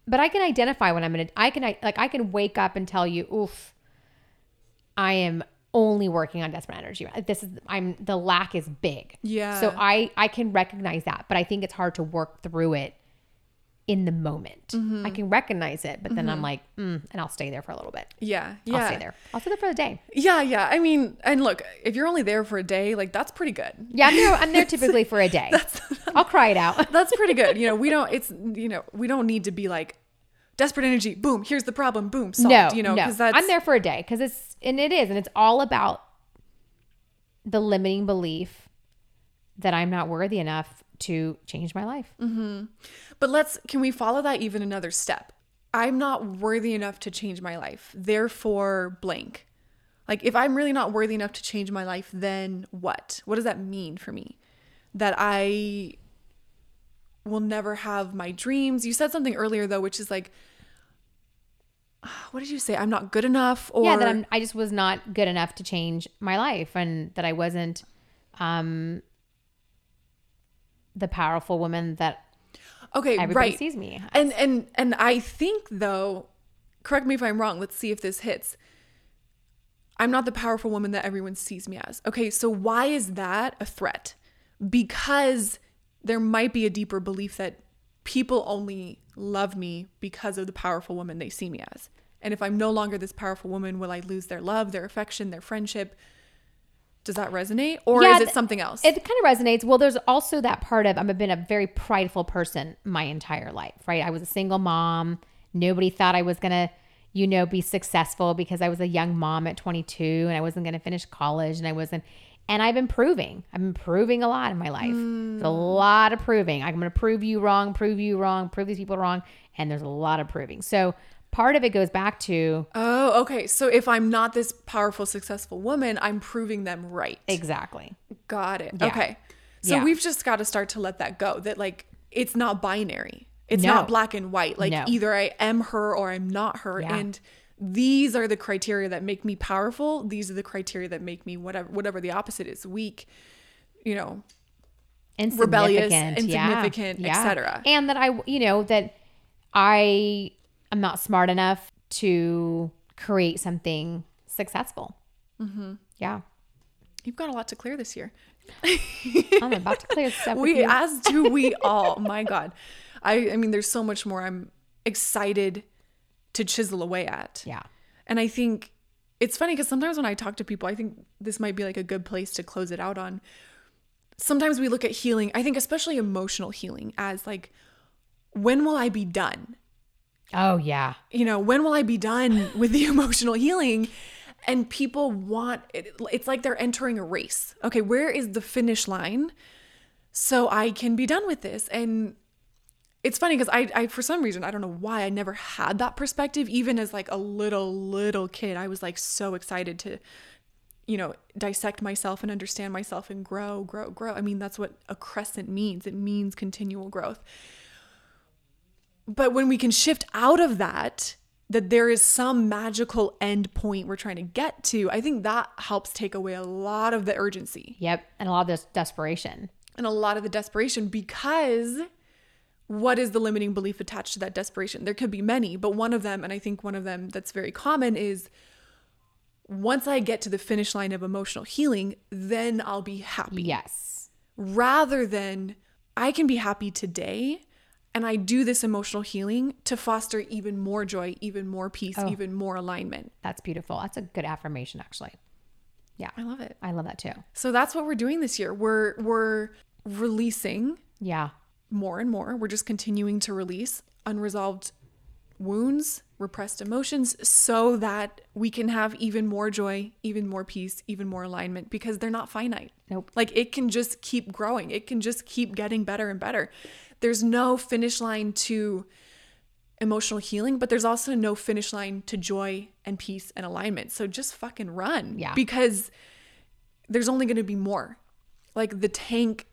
but 0.07 0.19
I 0.19 0.27
can 0.27 0.43
identify 0.43 0.91
when 0.91 1.03
I'm 1.03 1.15
in 1.15 1.21
a, 1.21 1.29
I 1.35 1.49
can, 1.49 1.63
I- 1.63 1.79
like, 1.81 1.97
I 1.97 2.07
can 2.07 2.31
wake 2.31 2.59
up 2.59 2.75
and 2.75 2.87
tell 2.87 3.07
you, 3.07 3.25
oof, 3.33 3.73
I 4.95 5.13
am 5.13 5.43
only 5.73 6.07
working 6.07 6.43
on 6.43 6.51
desperate 6.51 6.77
energy. 6.77 7.07
This 7.25 7.41
is, 7.41 7.49
I'm, 7.65 7.95
the 7.99 8.15
lack 8.15 8.53
is 8.53 8.69
big. 8.69 9.17
Yeah. 9.23 9.59
So 9.59 9.73
I, 9.75 10.11
I 10.15 10.27
can 10.27 10.51
recognize 10.51 11.05
that, 11.05 11.25
but 11.27 11.35
I 11.35 11.43
think 11.43 11.63
it's 11.63 11.73
hard 11.73 11.95
to 11.95 12.03
work 12.03 12.43
through 12.43 12.75
it 12.75 12.93
in 13.87 14.05
the 14.05 14.11
moment. 14.11 14.69
Mm-hmm. 14.69 15.05
I 15.05 15.09
can 15.09 15.29
recognize 15.29 15.83
it, 15.83 15.99
but 16.01 16.15
then 16.15 16.29
I'm 16.29 16.41
like, 16.41 16.61
mm, 16.77 17.01
and 17.11 17.21
I'll 17.21 17.29
stay 17.29 17.49
there 17.49 17.61
for 17.61 17.73
a 17.73 17.75
little 17.75 17.91
bit. 17.91 18.13
yeah. 18.19 18.55
yeah. 18.63 18.77
I'll 18.77 18.87
stay 18.87 18.97
there. 18.97 19.13
I'll 19.33 19.41
stay 19.41 19.49
there 19.49 19.57
for 19.57 19.67
the 19.67 19.73
day. 19.73 20.01
Yeah. 20.13 20.41
Yeah. 20.41 20.69
I 20.71 20.79
mean, 20.79 21.17
and 21.23 21.43
look, 21.43 21.63
if 21.83 21.95
you're 21.95 22.07
only 22.07 22.21
there 22.21 22.45
for 22.45 22.57
a 22.57 22.63
day, 22.63 22.95
like 22.95 23.11
that's 23.11 23.31
pretty 23.31 23.51
good. 23.51 23.73
Yeah, 23.91 24.07
I'm 24.07 24.15
there. 24.15 24.33
I'm 24.33 24.53
there 24.53 24.65
typically 24.73 25.03
for 25.03 25.19
a 25.19 25.27
day. 25.27 25.51
I'll 26.15 26.23
cry 26.23 26.47
it 26.49 26.57
out. 26.57 26.91
That's 26.91 27.13
pretty 27.15 27.33
good. 27.33 27.57
You 27.57 27.67
know, 27.67 27.75
we 27.75 27.89
don't, 27.95 28.11
it's, 28.13 28.31
you 28.31 28.69
know, 28.69 28.83
we 28.93 29.07
don't 29.07 29.27
need 29.27 29.43
to 29.45 29.51
be 29.51 29.67
like 29.67 29.97
desperate 30.55 30.85
energy. 30.85 31.15
Boom. 31.15 31.43
Here's 31.43 31.63
the 31.63 31.73
problem. 31.73 32.07
Boom. 32.07 32.33
Solved. 32.33 32.51
No, 32.51 32.69
you 32.73 32.83
know, 32.83 32.95
no. 32.95 33.03
because 33.03 33.17
that's, 33.17 33.35
I'm 33.35 33.47
there 33.47 33.61
for 33.61 33.73
a 33.73 33.81
day 33.81 33.97
because 33.97 34.21
it's 34.21 34.55
and 34.61 34.79
it 34.79 34.93
is, 34.93 35.09
and 35.09 35.17
it's 35.17 35.29
all 35.35 35.59
about 35.59 36.03
the 37.45 37.59
limiting 37.59 38.05
belief 38.05 38.69
that 39.57 39.73
I'm 39.73 39.89
not 39.89 40.07
worthy 40.07 40.39
enough 40.39 40.83
to 40.99 41.37
change 41.45 41.75
my 41.75 41.83
life. 41.83 42.13
But 43.23 43.29
let's, 43.29 43.57
can 43.69 43.79
we 43.79 43.89
follow 43.89 44.21
that 44.21 44.41
even 44.41 44.61
another 44.61 44.91
step? 44.91 45.31
I'm 45.73 45.97
not 45.97 46.25
worthy 46.25 46.73
enough 46.73 46.99
to 46.99 47.09
change 47.09 47.41
my 47.41 47.55
life. 47.55 47.89
Therefore, 47.95 48.97
blank. 48.99 49.47
Like, 50.09 50.25
if 50.25 50.35
I'm 50.35 50.55
really 50.55 50.73
not 50.73 50.91
worthy 50.91 51.15
enough 51.15 51.31
to 51.31 51.41
change 51.41 51.71
my 51.71 51.85
life, 51.85 52.09
then 52.11 52.65
what? 52.71 53.21
What 53.23 53.35
does 53.35 53.45
that 53.45 53.61
mean 53.61 53.95
for 53.95 54.11
me? 54.11 54.37
That 54.93 55.15
I 55.17 55.93
will 57.23 57.39
never 57.39 57.75
have 57.75 58.13
my 58.13 58.31
dreams. 58.31 58.85
You 58.85 58.91
said 58.91 59.13
something 59.13 59.35
earlier, 59.35 59.67
though, 59.67 59.79
which 59.79 60.01
is 60.01 60.11
like, 60.11 60.29
what 62.31 62.41
did 62.41 62.49
you 62.49 62.59
say? 62.59 62.75
I'm 62.75 62.89
not 62.89 63.13
good 63.13 63.23
enough? 63.23 63.71
Or, 63.73 63.85
yeah, 63.85 63.95
that 63.95 64.07
I'm. 64.09 64.25
I 64.33 64.41
just 64.41 64.53
was 64.53 64.73
not 64.73 65.13
good 65.13 65.29
enough 65.29 65.55
to 65.55 65.63
change 65.63 66.09
my 66.19 66.37
life, 66.37 66.75
and 66.75 67.15
that 67.15 67.23
I 67.23 67.31
wasn't 67.31 67.83
um, 68.41 69.01
the 70.93 71.07
powerful 71.07 71.57
woman 71.57 71.95
that 71.95 72.25
okay, 72.95 73.17
everybody 73.17 73.51
right. 73.51 73.59
sees 73.59 73.75
me. 73.75 74.01
And 74.13 74.33
and 74.33 74.67
and 74.75 74.95
I 74.95 75.19
think 75.19 75.67
though, 75.71 76.27
correct 76.83 77.05
me 77.05 77.15
if 77.15 77.23
I'm 77.23 77.39
wrong. 77.39 77.59
Let's 77.59 77.75
see 77.75 77.91
if 77.91 78.01
this 78.01 78.21
hits. 78.21 78.57
I'm 79.97 80.11
not 80.11 80.25
the 80.25 80.31
powerful 80.31 80.71
woman 80.71 80.91
that 80.91 81.05
everyone 81.05 81.35
sees 81.35 81.69
me 81.69 81.79
as. 81.85 82.01
Okay, 82.05 82.29
so 82.29 82.49
why 82.49 82.87
is 82.87 83.13
that 83.13 83.55
a 83.59 83.65
threat? 83.65 84.15
Because 84.69 85.59
there 86.03 86.19
might 86.19 86.51
be 86.51 86.65
a 86.65 86.69
deeper 86.69 86.99
belief 86.99 87.37
that 87.37 87.59
people 88.03 88.43
only 88.47 88.99
love 89.15 89.55
me 89.55 89.87
because 89.99 90.37
of 90.37 90.47
the 90.47 90.53
powerful 90.53 90.95
woman 90.95 91.19
they 91.19 91.29
see 91.29 91.49
me 91.49 91.63
as. 91.73 91.89
And 92.21 92.33
if 92.33 92.41
I'm 92.41 92.57
no 92.57 92.71
longer 92.71 92.97
this 92.97 93.11
powerful 93.11 93.49
woman, 93.49 93.79
will 93.79 93.91
I 93.91 93.99
lose 93.99 94.27
their 94.27 94.41
love, 94.41 94.71
their 94.71 94.85
affection, 94.85 95.29
their 95.29 95.41
friendship? 95.41 95.95
Does 97.03 97.15
that 97.15 97.31
resonate? 97.31 97.79
Or 97.85 98.01
Yeah, 98.01 98.15
is 98.15 98.29
it 98.29 98.33
something 98.33 98.61
else? 98.61 98.83
It 98.83 99.03
kind 99.03 99.19
of 99.23 99.25
resonates. 99.25 99.63
Well, 99.63 99.77
there's 99.77 99.97
also 100.07 100.39
that 100.41 100.61
part 100.61 100.85
of 100.85 100.97
I've 100.97 101.17
been 101.17 101.31
a 101.31 101.35
very 101.35 101.67
prideful 101.67 102.23
person 102.23 102.77
my 102.85 103.03
entire 103.03 103.51
life, 103.51 103.73
right? 103.87 104.03
I 104.03 104.09
was 104.09 104.21
a 104.21 104.25
single 104.25 104.59
mom. 104.59 105.19
Nobody 105.53 105.89
thought 105.89 106.15
I 106.15 106.21
was 106.21 106.39
going 106.39 106.51
to, 106.51 106.69
you 107.11 107.27
know, 107.27 107.45
be 107.45 107.61
successful 107.61 108.33
because 108.33 108.61
I 108.61 108.69
was 108.69 108.79
a 108.79 108.87
young 108.87 109.17
mom 109.17 109.47
at 109.47 109.57
22 109.57 110.03
and 110.03 110.31
I 110.31 110.41
wasn't 110.41 110.63
going 110.63 110.73
to 110.73 110.79
finish 110.79 111.05
college 111.05 111.57
and 111.57 111.67
I 111.67 111.73
wasn't. 111.73 112.03
And 112.47 112.63
I've 112.63 112.75
been 112.75 112.87
proving. 112.87 113.43
I've 113.53 113.61
been 113.61 113.73
proving 113.73 114.23
a 114.23 114.27
lot 114.27 114.51
in 114.51 114.57
my 114.57 114.69
life. 114.69 114.89
It's 114.89 115.43
a 115.43 115.49
hmm. 115.49 115.57
lot 115.57 116.13
of 116.13 116.19
proving. 116.19 116.63
I'm 116.63 116.75
going 116.75 116.91
to 116.91 116.99
prove 116.99 117.23
you 117.23 117.39
wrong, 117.39 117.73
prove 117.73 117.99
you 117.99 118.17
wrong, 118.17 118.49
prove 118.49 118.67
these 118.67 118.77
people 118.77 118.97
wrong. 118.97 119.23
And 119.57 119.69
there's 119.69 119.81
a 119.81 119.87
lot 119.87 120.19
of 120.19 120.29
proving. 120.29 120.61
So 120.61 120.95
part 121.33 121.55
of 121.57 121.63
it 121.63 121.69
goes 121.71 121.89
back 121.89 122.19
to 122.21 122.65
oh, 122.75 123.21
okay. 123.21 123.47
So 123.47 123.67
if 123.67 123.87
I'm 123.87 124.09
not 124.09 124.31
this 124.33 124.53
powerful, 124.65 125.05
successful 125.05 125.59
woman, 125.59 125.99
I'm 126.01 126.19
proving 126.21 126.63
them 126.63 126.85
right. 126.89 127.19
exactly. 127.27 127.95
Got 128.29 128.61
it. 128.61 128.75
Yeah. 128.79 128.87
Okay. 128.87 129.17
So 129.61 129.75
Yeah. 129.75 129.83
we've 129.83 129.99
just 129.99 130.23
got 130.23 130.37
to 130.37 130.45
start 130.45 130.69
to 130.69 130.79
let 130.79 130.99
that 130.99 131.19
go. 131.19 131.39
That 131.39 131.57
like 131.57 131.87
it's 132.11 132.35
not 132.35 132.61
binary. 132.61 133.27
It's 133.47 133.63
No. 133.63 133.73
not 133.73 133.87
black 133.87 134.13
and 134.13 134.31
white. 134.31 134.57
Like 134.57 134.71
No. 134.71 134.85
either 134.87 135.13
I 135.13 135.31
am 135.39 135.61
her 135.61 135.95
or 135.95 136.11
I'm 136.11 136.29
not 136.29 136.59
her. 136.59 136.79
Yeah. 136.79 136.95
And 136.95 137.19
these 137.59 138.15
are 138.15 138.27
the 138.27 138.37
criteria 138.37 138.87
that 138.89 139.03
make 139.03 139.25
me 139.25 139.35
powerful. 139.35 140.03
These 140.03 140.29
are 140.29 140.33
the 140.35 140.43
criteria 140.43 140.87
that 140.89 141.01
make 141.01 141.25
me 141.25 141.35
whatever 141.37 141.67
whatever 141.69 141.99
the 141.99 142.11
opposite 142.11 142.47
is, 142.47 142.65
weak, 142.65 143.07
you 143.83 143.95
know, 143.95 144.21
Rebellious, 145.19 145.83
Insignificant, 145.93 146.29
yeah, 146.29 146.47
insignificant, 146.47 146.99
yeah. 146.99 147.09
etc.. 147.09 147.61
And 147.65 147.87
that 147.89 147.97
I, 147.97 148.19
you 148.25 148.39
know, 148.39 148.63
that 148.63 148.95
I 149.53 150.31
am 150.73 150.81
not 150.81 150.99
smart 150.99 151.29
enough 151.29 151.71
to 151.89 152.69
create 152.97 153.39
something 153.39 154.03
successful. 154.27 154.97
Mm-hmm. 155.41 155.75
Yeah, 155.97 156.21
you've 157.05 157.15
got 157.15 157.29
a 157.29 157.31
lot 157.31 157.47
to 157.49 157.55
clear 157.55 157.77
this 157.77 157.95
year. 157.95 158.11
I'm 159.41 159.53
about 159.53 159.79
to 159.79 159.87
clear 159.87 160.11
stuff. 160.11 160.37
we 160.49 160.63
as 160.63 160.99
do 160.99 161.29
we 161.29 161.55
all 161.61 161.97
my 161.97 162.23
god 162.23 162.51
i 163.01 163.31
i 163.31 163.37
mean 163.37 163.51
there's 163.51 163.69
so 163.69 163.83
much 163.83 164.05
more 164.05 164.21
i'm 164.21 164.51
excited 164.85 165.63
to 166.33 166.43
chisel 166.43 166.81
away 166.81 167.05
at 167.05 167.43
yeah, 167.45 167.61
and 168.07 168.19
i 168.19 168.27
think 168.27 168.71
it's 169.19 169.37
funny 169.37 169.53
because 169.53 169.67
sometimes 169.67 169.97
when 169.97 170.05
i 170.05 170.13
talk 170.13 170.35
to 170.35 170.43
people 170.43 170.67
i 170.67 170.75
think 170.75 171.05
this 171.21 171.39
might 171.39 171.55
be 171.55 171.63
like 171.63 171.77
a 171.77 171.83
good 171.83 172.03
place 172.03 172.31
to 172.31 172.43
close 172.43 172.71
it 172.71 172.79
out 172.79 172.97
on 172.97 173.21
sometimes 174.17 174.59
we 174.59 174.67
look 174.67 174.83
at 174.83 174.91
healing 174.91 175.31
i 175.33 175.43
think 175.43 175.55
especially 175.55 175.97
emotional 175.97 176.49
healing 176.49 176.93
as 176.97 177.25
like 177.25 177.51
when 178.31 178.65
will 178.65 178.75
i 178.75 178.89
be 178.89 179.05
done 179.05 179.55
oh 180.33 180.57
yeah, 180.57 180.95
you 181.11 181.25
know 181.25 181.39
when 181.39 181.63
will 181.63 181.73
i 181.73 181.83
be 181.83 181.97
done 181.97 182.49
with 182.55 182.71
the 182.71 182.85
emotional 182.93 183.33
healing? 183.33 183.87
And 184.45 184.69
people 184.69 185.09
want 185.09 185.61
it, 185.73 185.95
it's 186.11 186.27
like 186.27 186.43
they're 186.43 186.61
entering 186.61 186.99
a 186.99 187.03
race. 187.03 187.55
Okay 187.63 187.81
where 187.81 188.09
is 188.09 188.31
the 188.31 188.41
finish 188.41 188.87
line 188.87 189.31
so 190.11 190.49
i 190.49 190.71
can 190.71 190.95
be 190.95 191.05
done 191.05 191.25
with 191.27 191.41
this? 191.41 191.67
And 191.69 192.15
it's 193.03 193.17
funny 193.17 193.35
because 193.35 193.49
I, 193.51 193.69
I 193.75 193.87
for 193.87 194.01
some 194.01 194.23
reason 194.23 194.45
i 194.45 194.51
don't 194.51 194.61
know 194.61 194.67
why 194.67 195.03
i 195.03 195.09
never 195.09 195.33
had 195.33 195.77
that 195.79 195.95
perspective. 195.95 196.49
Even 196.49 196.79
as 196.79 196.93
like 196.93 197.09
a 197.11 197.17
little 197.17 197.73
little 197.73 198.27
kid 198.27 198.57
i 198.57 198.67
was 198.67 198.81
like 198.81 198.97
so 198.97 199.35
excited 199.35 199.79
to 199.79 199.99
you 200.87 200.97
know 200.97 201.13
dissect 201.37 201.81
myself 201.81 202.23
and 202.23 202.31
understand 202.31 202.73
myself 202.73 203.09
and 203.09 203.23
grow 203.23 203.63
grow 203.63 203.89
grow. 203.89 204.13
I 204.13 204.21
mean 204.21 204.39
that's 204.39 204.59
what 204.59 204.73
accrescent 204.89 205.47
means. 205.47 205.87
It 205.87 205.93
means 205.93 206.35
continual 206.35 206.89
growth 206.89 207.23
but 209.07 209.33
when 209.33 209.47
we 209.47 209.57
can 209.57 209.71
shift 209.71 210.05
out 210.13 210.39
of 210.39 210.57
that 210.57 211.15
that 211.49 211.69
there 211.69 211.89
is 211.89 212.01
some 212.01 212.49
magical 212.49 213.15
end 213.21 213.53
point 213.53 213.87
we're 213.87 213.95
trying 213.95 214.15
to 214.15 214.21
get 214.21 214.63
to 214.63 214.89
i 214.91 215.01
think 215.01 215.23
that 215.23 215.49
helps 215.57 215.91
take 215.93 216.15
away 216.15 216.33
a 216.33 216.43
lot 216.43 216.93
of 216.93 217.05
the 217.05 217.15
urgency. 217.15 217.75
Yep, 217.79 218.03
and 218.19 218.29
a 218.29 218.31
lot 218.31 218.41
of 218.41 218.47
this 218.47 218.65
desperation. 218.73 219.49
and 219.77 219.85
a 219.85 219.91
lot 219.91 220.17
of 220.17 220.23
the 220.23 220.29
desperation 220.29 220.87
because 220.87 221.81
what 222.67 222.97
is 222.97 223.11
the 223.11 223.19
limiting 223.19 223.53
belief 223.53 223.79
attached 223.81 224.13
to 224.13 224.19
that 224.19 224.33
desperation? 224.33 224.85
There 224.85 224.93
could 224.93 225.11
be 225.11 225.21
many 225.21 225.57
but 225.57 225.75
one 225.75 225.93
of 225.93 226.01
them 226.01 226.23
and 226.23 226.31
i 226.31 226.39
think 226.39 226.63
one 226.63 226.75
of 226.75 226.83
them 226.83 227.09
that's 227.09 227.31
very 227.31 227.51
common 227.51 227.95
is 227.95 228.29
once 229.47 229.85
i 229.87 229.99
get 229.99 230.21
to 230.21 230.29
the 230.29 230.37
finish 230.37 230.73
line 230.73 230.93
of 230.93 231.03
emotional 231.03 231.43
healing 231.43 231.95
then 232.09 232.61
i'll 232.65 232.81
be 232.81 232.97
happy. 232.99 233.43
Yes, 233.43 234.09
rather 234.37 235.05
than 235.05 235.55
I 235.95 236.11
can 236.11 236.25
be 236.25 236.37
happy 236.37 236.71
today 236.71 237.41
and 237.95 238.05
I 238.05 238.15
do 238.15 238.43
this 238.43 238.63
emotional 238.63 239.03
healing 239.03 239.53
to 239.65 239.77
foster 239.77 240.21
even 240.21 240.57
more 240.57 240.85
joy, 240.85 241.15
even 241.21 241.47
more 241.47 241.69
peace, 241.69 241.95
oh. 241.97 242.09
even 242.09 242.33
more 242.33 242.55
alignment. 242.55 243.11
that's 243.23 243.41
beautiful. 243.41 243.79
That's 243.81 243.97
a 243.97 244.01
good 244.01 244.25
affirmation, 244.25 244.79
actually. 244.79 245.13
Yeah, 245.97 246.09
I 246.17 246.23
love 246.23 246.41
it. 246.41 246.57
I 246.61 246.71
love 246.71 246.85
that 246.85 246.97
too. 246.97 247.13
So 247.33 247.51
that's 247.51 247.75
what 247.75 247.85
we're 247.85 247.95
doing 247.95 248.19
this 248.19 248.39
year. 248.39 248.53
We're 248.53 248.95
we're 248.99 249.49
releasing 249.85 250.79
Yeah, 250.99 251.29
more 251.69 251.99
and 251.99 252.09
more. 252.09 252.35
We're 252.35 252.47
just 252.47 252.65
continuing 252.65 253.19
to 253.21 253.33
release 253.33 253.83
unresolved 254.05 254.71
wounds, 255.39 256.03
repressed 256.17 256.61
emotions 256.61 257.15
so 257.27 257.75
that 257.77 258.21
we 258.33 258.49
can 258.49 258.69
have 258.69 258.95
even 258.95 259.27
more 259.27 259.49
joy, 259.49 259.91
even 260.01 260.27
more 260.27 260.45
peace, 260.45 260.81
even 260.87 261.07
more 261.07 261.23
alignment 261.23 261.69
because 261.69 261.99
they're 261.99 262.09
not 262.09 262.29
finite. 262.29 262.71
Nope. 262.89 263.11
Like 263.15 263.35
it 263.35 263.51
can 263.51 263.69
just 263.69 264.01
keep 264.01 264.31
growing. 264.31 264.71
It 264.71 264.87
can 264.87 265.01
just 265.01 265.25
keep 265.25 265.55
getting 265.55 265.83
better 265.83 266.09
and 266.09 266.19
better. 266.19 266.49
There's 267.03 267.21
no 267.21 267.57
finish 267.57 267.99
line 267.99 268.31
to 268.31 268.85
emotional 269.81 270.19
healing, 270.21 270.57
but 270.57 270.69
there's 270.69 270.85
also 270.85 271.13
no 271.13 271.35
finish 271.35 271.73
line 271.73 272.01
to 272.05 272.15
joy 272.15 272.69
and 272.85 272.97
peace 272.97 273.33
and 273.35 273.45
alignment. 273.45 273.91
So 273.91 274.07
just 274.07 274.33
fucking 274.33 274.71
run. 274.71 275.19
Yeah. 275.19 275.33
Because 275.33 275.91
there's 276.87 277.09
only 277.09 277.25
going 277.25 277.35
to 277.35 277.43
be 277.43 277.57
more. 277.57 277.97
Like 278.55 278.79
the 278.79 278.87
tank 278.87 279.47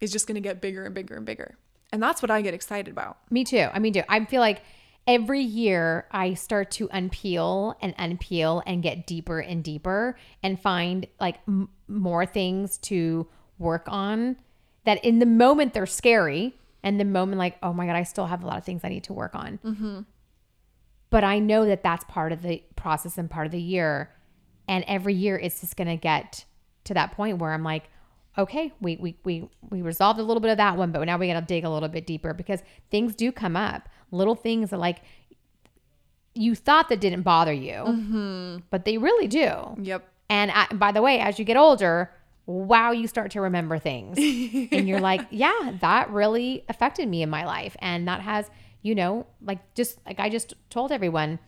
is 0.00 0.10
just 0.10 0.26
going 0.26 0.36
to 0.36 0.40
get 0.40 0.62
bigger 0.62 0.86
and 0.86 0.94
bigger 0.94 1.16
and 1.16 1.26
bigger. 1.26 1.58
And 1.92 2.02
that's 2.02 2.22
what 2.22 2.30
I 2.30 2.40
get 2.40 2.54
excited 2.54 2.90
about. 2.90 3.18
Me 3.30 3.44
too. 3.44 3.68
I 3.74 3.78
mean, 3.78 3.92
too. 3.92 4.02
I 4.08 4.24
feel 4.24 4.40
like 4.40 4.62
every 5.06 5.42
year 5.42 6.06
I 6.10 6.32
start 6.32 6.70
to 6.72 6.88
unpeel 6.88 7.74
and 7.82 7.94
unpeel 7.98 8.62
and 8.66 8.82
get 8.82 9.06
deeper 9.06 9.40
and 9.40 9.62
deeper 9.62 10.16
and 10.42 10.58
find 10.58 11.06
like 11.20 11.40
m- 11.46 11.68
more 11.88 12.24
things 12.24 12.78
to 12.78 13.26
work 13.58 13.84
on 13.86 14.36
that 14.84 15.04
in 15.04 15.18
the 15.18 15.26
moment 15.26 15.74
they're 15.74 15.84
scary 15.84 16.54
and 16.86 17.00
the 17.00 17.04
moment 17.04 17.36
like, 17.36 17.56
oh 17.64 17.72
my 17.72 17.84
God, 17.84 17.96
I 17.96 18.04
still 18.04 18.26
have 18.26 18.44
a 18.44 18.46
lot 18.46 18.58
of 18.58 18.64
things 18.64 18.82
I 18.84 18.88
need 18.88 19.02
to 19.04 19.12
work 19.12 19.34
on. 19.34 19.58
Mm-hmm. 19.64 20.00
But 21.10 21.24
I 21.24 21.40
know 21.40 21.66
that 21.66 21.82
that's 21.82 22.04
part 22.04 22.30
of 22.30 22.42
the 22.42 22.62
process 22.76 23.18
and 23.18 23.28
part 23.28 23.44
of 23.44 23.50
the 23.50 23.60
year. 23.60 24.14
And 24.68 24.84
every 24.86 25.12
year 25.12 25.36
it's 25.36 25.60
just 25.62 25.76
going 25.76 25.88
to 25.88 25.96
get 25.96 26.44
to 26.84 26.94
that 26.94 27.10
point 27.10 27.38
where 27.38 27.52
I'm 27.52 27.64
like, 27.64 27.90
okay, 28.38 28.72
we, 28.80 28.98
we, 28.98 29.16
we, 29.24 29.48
we 29.68 29.82
resolved 29.82 30.20
a 30.20 30.22
little 30.22 30.40
bit 30.40 30.52
of 30.52 30.58
that 30.58 30.76
one, 30.76 30.92
but 30.92 31.02
now 31.02 31.18
we 31.18 31.26
got 31.26 31.40
to 31.40 31.44
dig 31.44 31.64
a 31.64 31.70
little 31.70 31.88
bit 31.88 32.06
deeper 32.06 32.32
because 32.32 32.62
things 32.88 33.16
do 33.16 33.32
come 33.32 33.56
up. 33.56 33.88
Little 34.12 34.36
things 34.36 34.70
that 34.70 34.78
like 34.78 34.98
you 36.34 36.54
thought 36.54 36.88
that 36.88 37.00
didn't 37.00 37.22
bother 37.22 37.52
you, 37.52 37.72
mm-hmm. 37.72 38.58
but 38.70 38.84
they 38.84 38.96
really 38.96 39.26
do. 39.26 39.74
Yep. 39.82 40.08
And 40.30 40.52
I, 40.52 40.66
by 40.72 40.92
the 40.92 41.02
way, 41.02 41.18
as 41.18 41.40
you 41.40 41.44
get 41.44 41.56
older, 41.56 42.12
wow, 42.46 42.92
you 42.92 43.08
start 43.08 43.32
to 43.32 43.40
remember 43.40 43.78
things. 43.78 44.16
and 44.18 44.88
you're 44.88 45.00
like, 45.00 45.26
yeah, 45.30 45.72
that 45.80 46.10
really 46.10 46.64
affected 46.68 47.08
me 47.08 47.22
in 47.22 47.30
my 47.30 47.44
life. 47.44 47.76
And 47.80 48.06
that 48.08 48.20
has, 48.20 48.50
you 48.82 48.94
know, 48.94 49.26
like 49.42 49.74
just 49.74 49.98
like 50.06 50.20
I 50.20 50.28
just 50.28 50.54
told 50.70 50.92
everyone, 50.92 51.38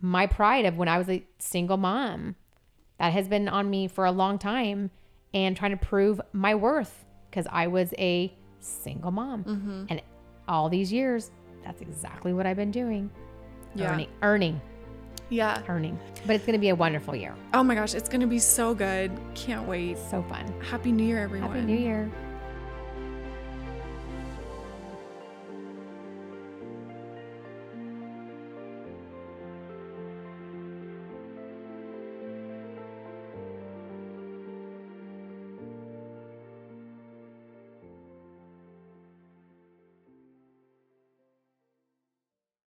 my 0.00 0.26
pride 0.26 0.64
of 0.64 0.76
when 0.76 0.88
I 0.88 0.98
was 0.98 1.08
a 1.08 1.24
single 1.38 1.76
mom, 1.76 2.36
that 2.98 3.12
has 3.12 3.28
been 3.28 3.48
on 3.48 3.70
me 3.70 3.88
for 3.88 4.04
a 4.04 4.12
long 4.12 4.38
time 4.38 4.90
and 5.32 5.56
trying 5.56 5.70
to 5.70 5.76
prove 5.76 6.20
my 6.32 6.54
worth 6.54 7.04
because 7.30 7.46
I 7.50 7.68
was 7.68 7.94
a 7.98 8.32
single 8.58 9.10
mom. 9.10 9.44
Mm-hmm. 9.44 9.84
And 9.88 10.02
all 10.48 10.68
these 10.68 10.92
years, 10.92 11.30
that's 11.64 11.80
exactly 11.80 12.32
what 12.32 12.46
I've 12.46 12.56
been 12.56 12.70
doing. 12.70 13.10
Yeah. 13.74 13.92
Earning, 13.92 14.08
earning, 14.22 14.60
Yeah. 15.30 15.62
earning. 15.68 15.98
But 16.26 16.36
it's 16.36 16.44
going 16.44 16.54
to 16.54 16.60
be 16.60 16.68
a 16.68 16.74
wonderful 16.74 17.16
year. 17.16 17.34
Oh 17.54 17.62
my 17.62 17.74
gosh, 17.74 17.94
it's 17.94 18.08
going 18.08 18.20
to 18.20 18.26
be 18.26 18.38
so 18.38 18.74
good. 18.74 19.10
Can't 19.34 19.66
wait. 19.66 19.96
So 19.96 20.22
fun. 20.24 20.52
Happy 20.60 20.92
New 20.92 21.04
Year, 21.04 21.20
everyone. 21.20 21.50
Happy 21.50 21.62
New 21.62 21.78
Year. 21.78 22.10